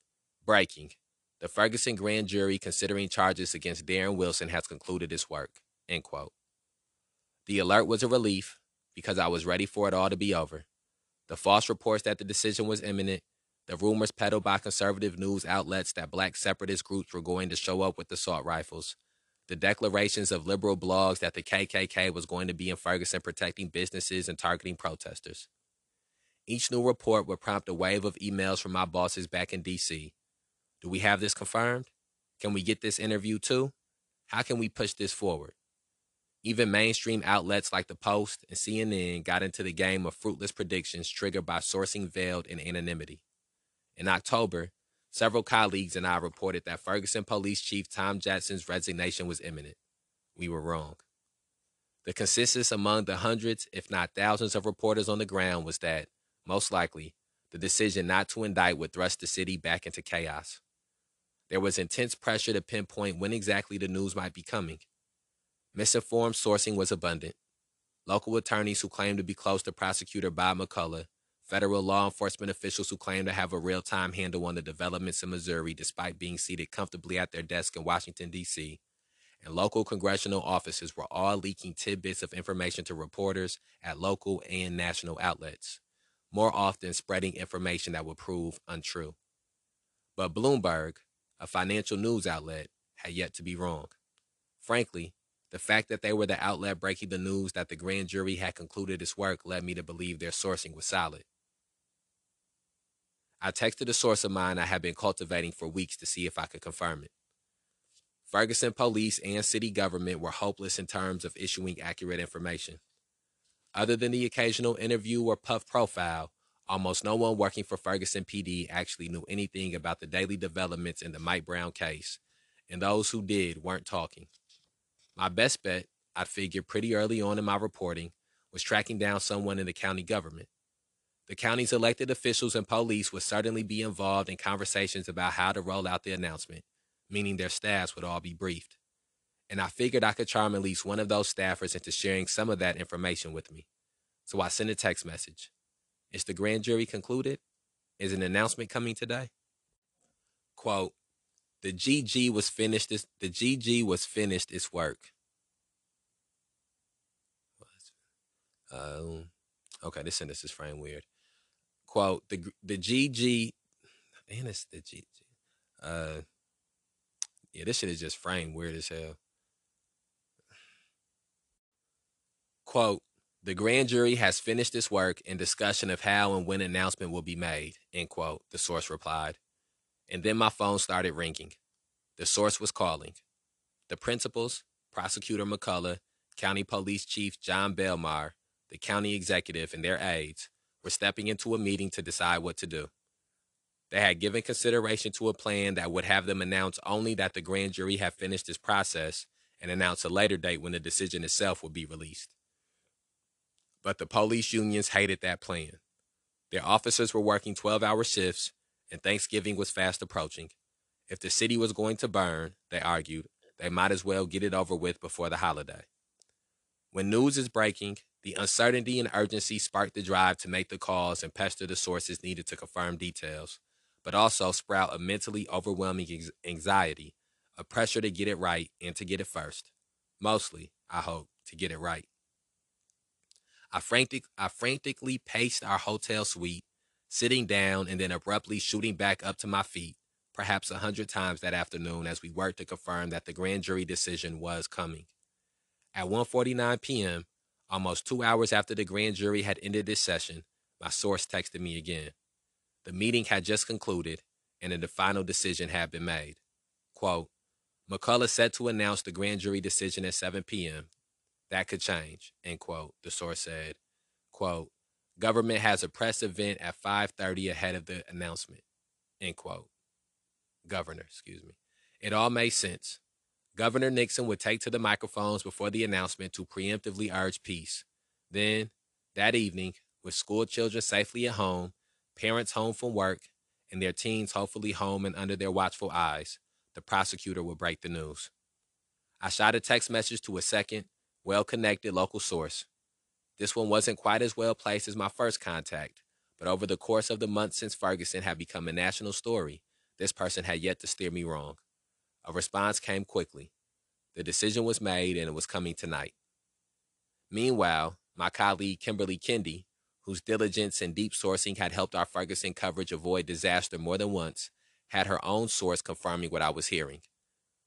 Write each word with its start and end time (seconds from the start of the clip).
breaking. 0.46 0.92
The 1.40 1.48
Ferguson 1.48 1.96
grand 1.96 2.28
jury 2.28 2.56
considering 2.56 3.08
charges 3.08 3.52
against 3.52 3.86
Darren 3.86 4.16
Wilson 4.16 4.48
has 4.50 4.68
concluded 4.68 5.12
its 5.12 5.28
work. 5.28 5.50
End 5.88 6.04
quote. 6.04 6.32
The 7.46 7.58
alert 7.58 7.88
was 7.88 8.04
a 8.04 8.08
relief 8.08 8.58
because 8.94 9.18
I 9.18 9.26
was 9.26 9.44
ready 9.44 9.66
for 9.66 9.88
it 9.88 9.94
all 9.94 10.08
to 10.08 10.16
be 10.16 10.32
over. 10.32 10.62
The 11.28 11.36
false 11.36 11.68
reports 11.68 12.04
that 12.04 12.18
the 12.18 12.24
decision 12.24 12.68
was 12.68 12.80
imminent, 12.80 13.22
the 13.66 13.76
rumors 13.76 14.10
peddled 14.10 14.44
by 14.44 14.58
conservative 14.58 15.18
news 15.18 15.46
outlets 15.46 15.92
that 15.94 16.10
black 16.10 16.36
separatist 16.36 16.84
groups 16.84 17.12
were 17.14 17.22
going 17.22 17.48
to 17.48 17.56
show 17.56 17.82
up 17.82 17.96
with 17.96 18.12
assault 18.12 18.44
rifles, 18.44 18.96
the 19.48 19.56
declarations 19.56 20.30
of 20.30 20.46
liberal 20.46 20.76
blogs 20.76 21.18
that 21.20 21.34
the 21.34 21.42
KKK 21.42 22.12
was 22.12 22.26
going 22.26 22.48
to 22.48 22.54
be 22.54 22.70
in 22.70 22.76
Ferguson 22.76 23.20
protecting 23.20 23.68
businesses 23.68 24.28
and 24.28 24.38
targeting 24.38 24.76
protesters. 24.76 25.48
Each 26.46 26.70
new 26.70 26.86
report 26.86 27.26
would 27.26 27.40
prompt 27.40 27.68
a 27.68 27.74
wave 27.74 28.04
of 28.04 28.16
emails 28.16 28.60
from 28.60 28.72
my 28.72 28.84
bosses 28.84 29.26
back 29.26 29.52
in 29.52 29.62
DC. 29.62 30.12
Do 30.82 30.88
we 30.90 30.98
have 30.98 31.20
this 31.20 31.32
confirmed? 31.32 31.86
Can 32.40 32.52
we 32.52 32.62
get 32.62 32.82
this 32.82 32.98
interview 32.98 33.38
too? 33.38 33.72
How 34.26 34.42
can 34.42 34.58
we 34.58 34.68
push 34.68 34.92
this 34.92 35.12
forward? 35.12 35.52
Even 36.42 36.70
mainstream 36.70 37.22
outlets 37.24 37.72
like 37.72 37.86
the 37.86 37.94
Post 37.94 38.44
and 38.50 38.58
CNN 38.58 39.24
got 39.24 39.42
into 39.42 39.62
the 39.62 39.72
game 39.72 40.04
of 40.04 40.14
fruitless 40.14 40.52
predictions 40.52 41.08
triggered 41.08 41.46
by 41.46 41.58
sourcing 41.58 42.12
veiled 42.12 42.46
in 42.46 42.60
anonymity. 42.60 43.22
In 43.96 44.08
October, 44.08 44.70
several 45.10 45.42
colleagues 45.42 45.94
and 45.94 46.06
I 46.06 46.16
reported 46.16 46.64
that 46.66 46.80
Ferguson 46.80 47.24
Police 47.24 47.60
Chief 47.60 47.88
Tom 47.88 48.18
Jackson's 48.18 48.68
resignation 48.68 49.26
was 49.26 49.40
imminent. 49.40 49.76
We 50.36 50.48
were 50.48 50.60
wrong. 50.60 50.96
The 52.04 52.12
consensus 52.12 52.72
among 52.72 53.04
the 53.04 53.18
hundreds, 53.18 53.66
if 53.72 53.90
not 53.90 54.10
thousands, 54.14 54.54
of 54.54 54.66
reporters 54.66 55.08
on 55.08 55.18
the 55.18 55.24
ground 55.24 55.64
was 55.64 55.78
that, 55.78 56.08
most 56.46 56.72
likely, 56.72 57.14
the 57.52 57.58
decision 57.58 58.06
not 58.08 58.28
to 58.30 58.44
indict 58.44 58.76
would 58.78 58.92
thrust 58.92 59.20
the 59.20 59.26
city 59.26 59.56
back 59.56 59.86
into 59.86 60.02
chaos. 60.02 60.60
There 61.48 61.60
was 61.60 61.78
intense 61.78 62.14
pressure 62.14 62.52
to 62.52 62.60
pinpoint 62.60 63.18
when 63.18 63.32
exactly 63.32 63.78
the 63.78 63.88
news 63.88 64.16
might 64.16 64.34
be 64.34 64.42
coming. 64.42 64.78
Misinformed 65.74 66.34
sourcing 66.34 66.74
was 66.76 66.90
abundant. 66.90 67.34
Local 68.06 68.36
attorneys 68.36 68.80
who 68.80 68.88
claimed 68.88 69.18
to 69.18 69.24
be 69.24 69.34
close 69.34 69.62
to 69.62 69.72
prosecutor 69.72 70.30
Bob 70.30 70.58
McCulloch, 70.58 71.06
federal 71.44 71.82
law 71.82 72.06
enforcement 72.06 72.50
officials 72.50 72.88
who 72.88 72.96
claimed 72.96 73.26
to 73.26 73.32
have 73.32 73.52
a 73.52 73.58
real 73.58 73.82
time 73.82 74.12
handle 74.12 74.46
on 74.46 74.54
the 74.54 74.62
developments 74.62 75.22
in 75.22 75.30
Missouri 75.30 75.74
despite 75.74 76.18
being 76.18 76.38
seated 76.38 76.70
comfortably 76.70 77.18
at 77.18 77.32
their 77.32 77.42
desk 77.42 77.76
in 77.76 77.84
Washington, 77.84 78.30
D.C., 78.30 78.80
and 79.44 79.54
local 79.54 79.84
congressional 79.84 80.40
offices 80.40 80.96
were 80.96 81.06
all 81.10 81.36
leaking 81.36 81.74
tidbits 81.74 82.22
of 82.22 82.32
information 82.32 82.82
to 82.84 82.94
reporters 82.94 83.58
at 83.82 84.00
local 84.00 84.42
and 84.48 84.74
national 84.74 85.18
outlets, 85.20 85.80
more 86.32 86.54
often 86.54 86.94
spreading 86.94 87.34
information 87.34 87.92
that 87.92 88.06
would 88.06 88.16
prove 88.16 88.58
untrue. 88.66 89.14
But 90.16 90.32
Bloomberg, 90.32 90.96
a 91.38 91.46
financial 91.46 91.98
news 91.98 92.26
outlet, 92.26 92.68
had 92.96 93.12
yet 93.12 93.34
to 93.34 93.42
be 93.42 93.54
wrong. 93.54 93.86
Frankly, 94.60 95.12
the 95.50 95.58
fact 95.58 95.88
that 95.90 96.00
they 96.00 96.12
were 96.12 96.26
the 96.26 96.42
outlet 96.42 96.80
breaking 96.80 97.10
the 97.10 97.18
news 97.18 97.52
that 97.52 97.68
the 97.68 97.76
grand 97.76 98.08
jury 98.08 98.36
had 98.36 98.54
concluded 98.54 99.02
its 99.02 99.16
work 99.16 99.40
led 99.44 99.62
me 99.62 99.74
to 99.74 99.82
believe 99.82 100.18
their 100.18 100.30
sourcing 100.30 100.74
was 100.74 100.86
solid. 100.86 101.24
I 103.46 103.50
texted 103.50 103.90
a 103.90 103.92
source 103.92 104.24
of 104.24 104.30
mine 104.30 104.58
I 104.58 104.64
had 104.64 104.80
been 104.80 104.94
cultivating 104.94 105.52
for 105.52 105.68
weeks 105.68 105.98
to 105.98 106.06
see 106.06 106.24
if 106.24 106.38
I 106.38 106.46
could 106.46 106.62
confirm 106.62 107.04
it. 107.04 107.10
Ferguson 108.24 108.72
police 108.72 109.18
and 109.18 109.44
city 109.44 109.70
government 109.70 110.18
were 110.18 110.30
hopeless 110.30 110.78
in 110.78 110.86
terms 110.86 111.26
of 111.26 111.36
issuing 111.36 111.78
accurate 111.78 112.20
information. 112.20 112.78
Other 113.74 113.96
than 113.96 114.12
the 114.12 114.24
occasional 114.24 114.76
interview 114.76 115.22
or 115.22 115.36
puff 115.36 115.66
profile, 115.66 116.30
almost 116.70 117.04
no 117.04 117.16
one 117.16 117.36
working 117.36 117.64
for 117.64 117.76
Ferguson 117.76 118.24
PD 118.24 118.66
actually 118.70 119.10
knew 119.10 119.26
anything 119.28 119.74
about 119.74 120.00
the 120.00 120.06
daily 120.06 120.38
developments 120.38 121.02
in 121.02 121.12
the 121.12 121.18
Mike 121.18 121.44
Brown 121.44 121.72
case, 121.72 122.18
and 122.70 122.80
those 122.80 123.10
who 123.10 123.20
did 123.20 123.62
weren't 123.62 123.84
talking. 123.84 124.26
My 125.18 125.28
best 125.28 125.62
bet, 125.62 125.84
I 126.16 126.24
figured 126.24 126.66
pretty 126.66 126.94
early 126.94 127.20
on 127.20 127.38
in 127.38 127.44
my 127.44 127.56
reporting, 127.56 128.12
was 128.54 128.62
tracking 128.62 128.96
down 128.96 129.20
someone 129.20 129.58
in 129.58 129.66
the 129.66 129.74
county 129.74 130.02
government. 130.02 130.48
The 131.28 131.34
county's 131.34 131.72
elected 131.72 132.10
officials 132.10 132.54
and 132.54 132.68
police 132.68 133.12
would 133.12 133.22
certainly 133.22 133.62
be 133.62 133.82
involved 133.82 134.28
in 134.28 134.36
conversations 134.36 135.08
about 135.08 135.32
how 135.32 135.52
to 135.52 135.62
roll 135.62 135.88
out 135.88 136.02
the 136.02 136.12
announcement, 136.12 136.62
meaning 137.08 137.36
their 137.36 137.48
staffs 137.48 137.94
would 137.94 138.04
all 138.04 138.20
be 138.20 138.34
briefed. 138.34 138.76
And 139.48 139.60
I 139.60 139.68
figured 139.68 140.04
I 140.04 140.12
could 140.12 140.28
charm 140.28 140.54
at 140.54 140.62
least 140.62 140.84
one 140.84 141.00
of 141.00 141.08
those 141.08 141.32
staffers 141.32 141.74
into 141.74 141.90
sharing 141.90 142.26
some 142.26 142.50
of 142.50 142.58
that 142.58 142.76
information 142.76 143.32
with 143.32 143.50
me. 143.52 143.66
So 144.24 144.40
I 144.40 144.48
sent 144.48 144.70
a 144.70 144.74
text 144.74 145.04
message. 145.04 145.50
Is 146.12 146.24
the 146.24 146.34
grand 146.34 146.64
jury 146.64 146.86
concluded? 146.86 147.38
Is 147.98 148.12
an 148.12 148.22
announcement 148.22 148.70
coming 148.70 148.94
today? 148.94 149.28
Quote, 150.56 150.92
the 151.62 151.72
GG 151.72 152.30
was 152.30 152.48
finished. 152.48 152.90
This, 152.90 153.06
the 153.20 153.30
GG 153.30 153.84
was 153.84 154.04
finished 154.04 154.52
its 154.52 154.72
work. 154.72 155.12
Um, 158.72 159.26
okay, 159.84 160.02
this 160.02 160.16
sentence 160.16 160.42
is 160.44 160.50
framed 160.50 160.80
weird. 160.80 161.04
Quote: 161.94 162.24
the 162.28 162.42
the 162.60 162.76
GG, 162.76 163.50
man, 164.28 164.48
it's 164.48 164.64
the 164.64 164.78
GG. 164.78 165.04
Uh, 165.80 166.22
yeah, 167.52 167.62
this 167.64 167.78
shit 167.78 167.88
is 167.88 168.00
just 168.00 168.16
framed 168.16 168.52
weird 168.52 168.74
as 168.74 168.88
hell. 168.88 169.14
Quote: 172.64 172.98
The 173.44 173.54
grand 173.54 173.90
jury 173.90 174.16
has 174.16 174.40
finished 174.40 174.74
its 174.74 174.90
work 174.90 175.20
in 175.20 175.36
discussion 175.36 175.88
of 175.88 176.00
how 176.00 176.34
and 176.34 176.48
when 176.48 176.60
announcement 176.60 177.12
will 177.12 177.22
be 177.22 177.36
made. 177.36 177.74
End 177.92 178.08
quote. 178.08 178.42
The 178.50 178.58
source 178.58 178.90
replied. 178.90 179.38
And 180.08 180.24
then 180.24 180.36
my 180.36 180.48
phone 180.48 180.80
started 180.80 181.12
ringing. 181.12 181.52
The 182.18 182.26
source 182.26 182.58
was 182.60 182.72
calling. 182.72 183.14
The 183.88 183.96
principals, 183.96 184.64
Prosecutor 184.92 185.46
McCulloch, 185.46 185.98
County 186.36 186.64
Police 186.64 187.04
Chief 187.04 187.40
Jon 187.40 187.76
Belmar, 187.76 188.30
the 188.68 188.78
county 188.78 189.14
executive, 189.14 189.72
and 189.72 189.84
their 189.84 189.98
aides 190.02 190.48
were 190.84 190.90
stepping 190.90 191.26
into 191.26 191.54
a 191.54 191.58
meeting 191.58 191.90
to 191.90 192.02
decide 192.02 192.38
what 192.38 192.56
to 192.58 192.66
do. 192.66 192.88
They 193.90 194.00
had 194.00 194.20
given 194.20 194.42
consideration 194.42 195.12
to 195.12 195.28
a 195.28 195.34
plan 195.34 195.74
that 195.74 195.90
would 195.90 196.04
have 196.04 196.26
them 196.26 196.42
announce 196.42 196.78
only 196.84 197.14
that 197.14 197.32
the 197.32 197.40
grand 197.40 197.72
jury 197.72 197.96
had 197.96 198.14
finished 198.14 198.48
its 198.48 198.58
process 198.58 199.26
and 199.60 199.70
announce 199.70 200.04
a 200.04 200.08
later 200.08 200.36
date 200.36 200.60
when 200.60 200.72
the 200.72 200.80
decision 200.80 201.24
itself 201.24 201.62
would 201.62 201.72
be 201.72 201.86
released. 201.86 202.34
But 203.82 203.98
the 203.98 204.06
police 204.06 204.52
unions 204.52 204.88
hated 204.88 205.20
that 205.22 205.40
plan. 205.40 205.78
Their 206.50 206.64
officers 206.64 207.14
were 207.14 207.20
working 207.20 207.54
12 207.54 207.82
hour 207.82 208.04
shifts 208.04 208.52
and 208.90 209.02
Thanksgiving 209.02 209.56
was 209.56 209.70
fast 209.70 210.02
approaching. 210.02 210.50
If 211.08 211.20
the 211.20 211.30
city 211.30 211.56
was 211.56 211.72
going 211.72 211.96
to 211.98 212.08
burn, 212.08 212.54
they 212.70 212.80
argued, 212.80 213.26
they 213.58 213.68
might 213.68 213.92
as 213.92 214.04
well 214.04 214.26
get 214.26 214.42
it 214.42 214.54
over 214.54 214.74
with 214.74 215.00
before 215.00 215.30
the 215.30 215.36
holiday. 215.38 215.82
When 216.90 217.10
news 217.10 217.36
is 217.36 217.48
breaking, 217.48 217.98
the 218.24 218.34
uncertainty 218.38 218.98
and 218.98 219.10
urgency 219.12 219.58
sparked 219.58 219.94
the 219.94 220.02
drive 220.02 220.38
to 220.38 220.48
make 220.48 220.70
the 220.70 220.78
calls 220.78 221.22
and 221.22 221.34
pester 221.34 221.66
the 221.66 221.76
sources 221.76 222.22
needed 222.22 222.46
to 222.46 222.56
confirm 222.56 222.96
details, 222.96 223.60
but 224.02 224.14
also 224.14 224.50
sprout 224.50 224.94
a 224.94 224.98
mentally 224.98 225.46
overwhelming 225.52 226.08
anxiety, 226.44 227.14
a 227.58 227.64
pressure 227.64 228.00
to 228.00 228.10
get 228.10 228.26
it 228.26 228.36
right 228.36 228.70
and 228.82 228.96
to 228.96 229.04
get 229.04 229.20
it 229.20 229.26
first. 229.26 229.70
Mostly, 230.20 230.72
I 230.90 231.02
hope, 231.02 231.28
to 231.48 231.56
get 231.56 231.70
it 231.70 231.78
right. 231.78 232.06
I, 233.70 233.80
frantic- 233.80 234.24
I 234.38 234.48
frantically 234.48 235.18
paced 235.18 235.62
our 235.62 235.78
hotel 235.78 236.24
suite 236.24 236.64
sitting 237.08 237.44
down 237.46 237.88
and 237.88 238.00
then 238.00 238.10
abruptly 238.10 238.58
shooting 238.58 238.94
back 238.94 239.24
up 239.24 239.36
to 239.38 239.46
my 239.46 239.62
feet, 239.62 239.96
perhaps 240.32 240.70
a 240.70 240.78
hundred 240.78 241.10
times 241.10 241.40
that 241.40 241.52
afternoon 241.52 242.06
as 242.06 242.22
we 242.22 242.30
worked 242.30 242.58
to 242.58 242.64
confirm 242.64 243.10
that 243.10 243.26
the 243.26 243.34
grand 243.34 243.64
jury 243.64 243.84
decision 243.84 244.40
was 244.40 244.66
coming. 244.66 245.04
At 245.94 246.06
1:49 246.06 246.80
p.m., 246.80 247.24
almost 247.74 248.06
2 248.06 248.22
hours 248.22 248.52
after 248.52 248.72
the 248.72 248.84
grand 248.84 249.16
jury 249.16 249.42
had 249.42 249.58
ended 249.60 249.88
its 249.88 250.00
session, 250.00 250.44
my 250.80 250.90
source 250.90 251.26
texted 251.26 251.60
me 251.60 251.76
again. 251.76 252.10
The 252.84 252.92
meeting 252.92 253.24
had 253.24 253.44
just 253.44 253.66
concluded 253.66 254.22
and 254.62 254.72
the 254.72 254.86
final 254.88 255.24
decision 255.24 255.68
had 255.68 255.90
been 255.90 256.04
made. 256.04 256.36
Quote, 256.94 257.28
McCulloch 257.90 258.28
set 258.28 258.52
to 258.54 258.68
announce 258.68 259.02
the 259.02 259.10
grand 259.10 259.40
jury 259.40 259.60
decision 259.60 260.04
at 260.04 260.14
7 260.14 260.44
p.m. 260.44 260.86
That 261.50 261.66
could 261.66 261.80
change, 261.80 262.32
end 262.44 262.60
quote, 262.60 262.94
the 263.02 263.10
source 263.10 263.40
said. 263.40 263.74
Quote, 264.32 264.70
Government 265.18 265.58
has 265.58 265.82
a 265.82 265.88
press 265.88 266.22
event 266.22 266.58
at 266.60 266.80
5:30 266.80 267.50
ahead 267.50 267.74
of 267.74 267.86
the 267.86 268.04
announcement. 268.08 268.62
End 269.20 269.36
quote. 269.36 269.68
Governor, 270.66 271.02
excuse 271.02 271.42
me. 271.42 271.56
It 272.00 272.12
all 272.12 272.30
made 272.30 272.50
sense. 272.50 273.00
Governor 273.56 273.90
Nixon 273.90 274.26
would 274.26 274.40
take 274.40 274.60
to 274.62 274.70
the 274.70 274.80
microphones 274.80 275.42
before 275.42 275.70
the 275.70 275.84
announcement 275.84 276.32
to 276.32 276.44
preemptively 276.44 277.14
urge 277.14 277.42
peace. 277.42 277.84
Then, 278.30 278.70
that 279.14 279.36
evening, 279.36 279.74
with 280.02 280.14
school 280.14 280.44
children 280.44 280.82
safely 280.82 281.28
at 281.28 281.34
home, 281.34 281.72
parents 282.16 282.52
home 282.52 282.74
from 282.74 282.94
work, 282.94 283.20
and 283.70 283.80
their 283.80 283.92
teens 283.92 284.32
hopefully 284.32 284.72
home 284.72 285.04
and 285.04 285.14
under 285.14 285.36
their 285.36 285.52
watchful 285.52 285.90
eyes, 285.90 286.38
the 286.74 286.82
prosecutor 286.82 287.42
would 287.42 287.58
break 287.58 287.80
the 287.80 287.88
news. 287.88 288.30
I 289.20 289.28
shot 289.28 289.54
a 289.54 289.60
text 289.60 289.88
message 289.88 290.20
to 290.22 290.36
a 290.36 290.42
second, 290.42 290.86
well 291.22 291.44
connected 291.44 291.94
local 291.94 292.20
source. 292.20 292.66
This 293.38 293.54
one 293.54 293.68
wasn't 293.68 293.98
quite 293.98 294.22
as 294.22 294.36
well 294.36 294.54
placed 294.54 294.88
as 294.88 294.96
my 294.96 295.08
first 295.08 295.40
contact, 295.40 296.02
but 296.38 296.48
over 296.48 296.66
the 296.66 296.76
course 296.76 297.08
of 297.08 297.20
the 297.20 297.28
months 297.28 297.56
since 297.56 297.74
Ferguson 297.74 298.22
had 298.22 298.36
become 298.36 298.68
a 298.68 298.72
national 298.72 299.12
story, 299.12 299.62
This 299.98 300.12
person 300.12 300.44
had 300.44 300.60
yet 300.60 300.80
to 300.80 300.86
steer 300.86 301.10
me 301.10 301.24
wrong. 301.24 301.56
A 302.24 302.32
response 302.32 302.80
came 302.80 303.04
quickly. 303.04 303.50
The 304.16 304.22
decision 304.22 304.64
was 304.64 304.80
made 304.80 305.16
and 305.16 305.28
it 305.28 305.34
was 305.34 305.46
coming 305.46 305.74
tonight. 305.74 306.14
Meanwhile, 307.30 307.96
my 308.16 308.30
colleague 308.30 308.80
Kimberly 308.80 309.18
Kindy, 309.18 309.64
whose 310.02 310.20
diligence 310.20 310.80
and 310.80 310.94
deep 310.94 311.12
sourcing 311.12 311.58
had 311.58 311.72
helped 311.72 311.94
our 311.94 312.06
Ferguson 312.06 312.54
coverage 312.54 312.92
avoid 312.92 313.26
disaster 313.26 313.78
more 313.78 313.98
than 313.98 314.12
once, 314.12 314.50
had 314.88 315.06
her 315.06 315.22
own 315.24 315.48
source 315.48 315.82
confirming 315.82 316.30
what 316.30 316.42
I 316.42 316.50
was 316.50 316.68
hearing. 316.68 317.00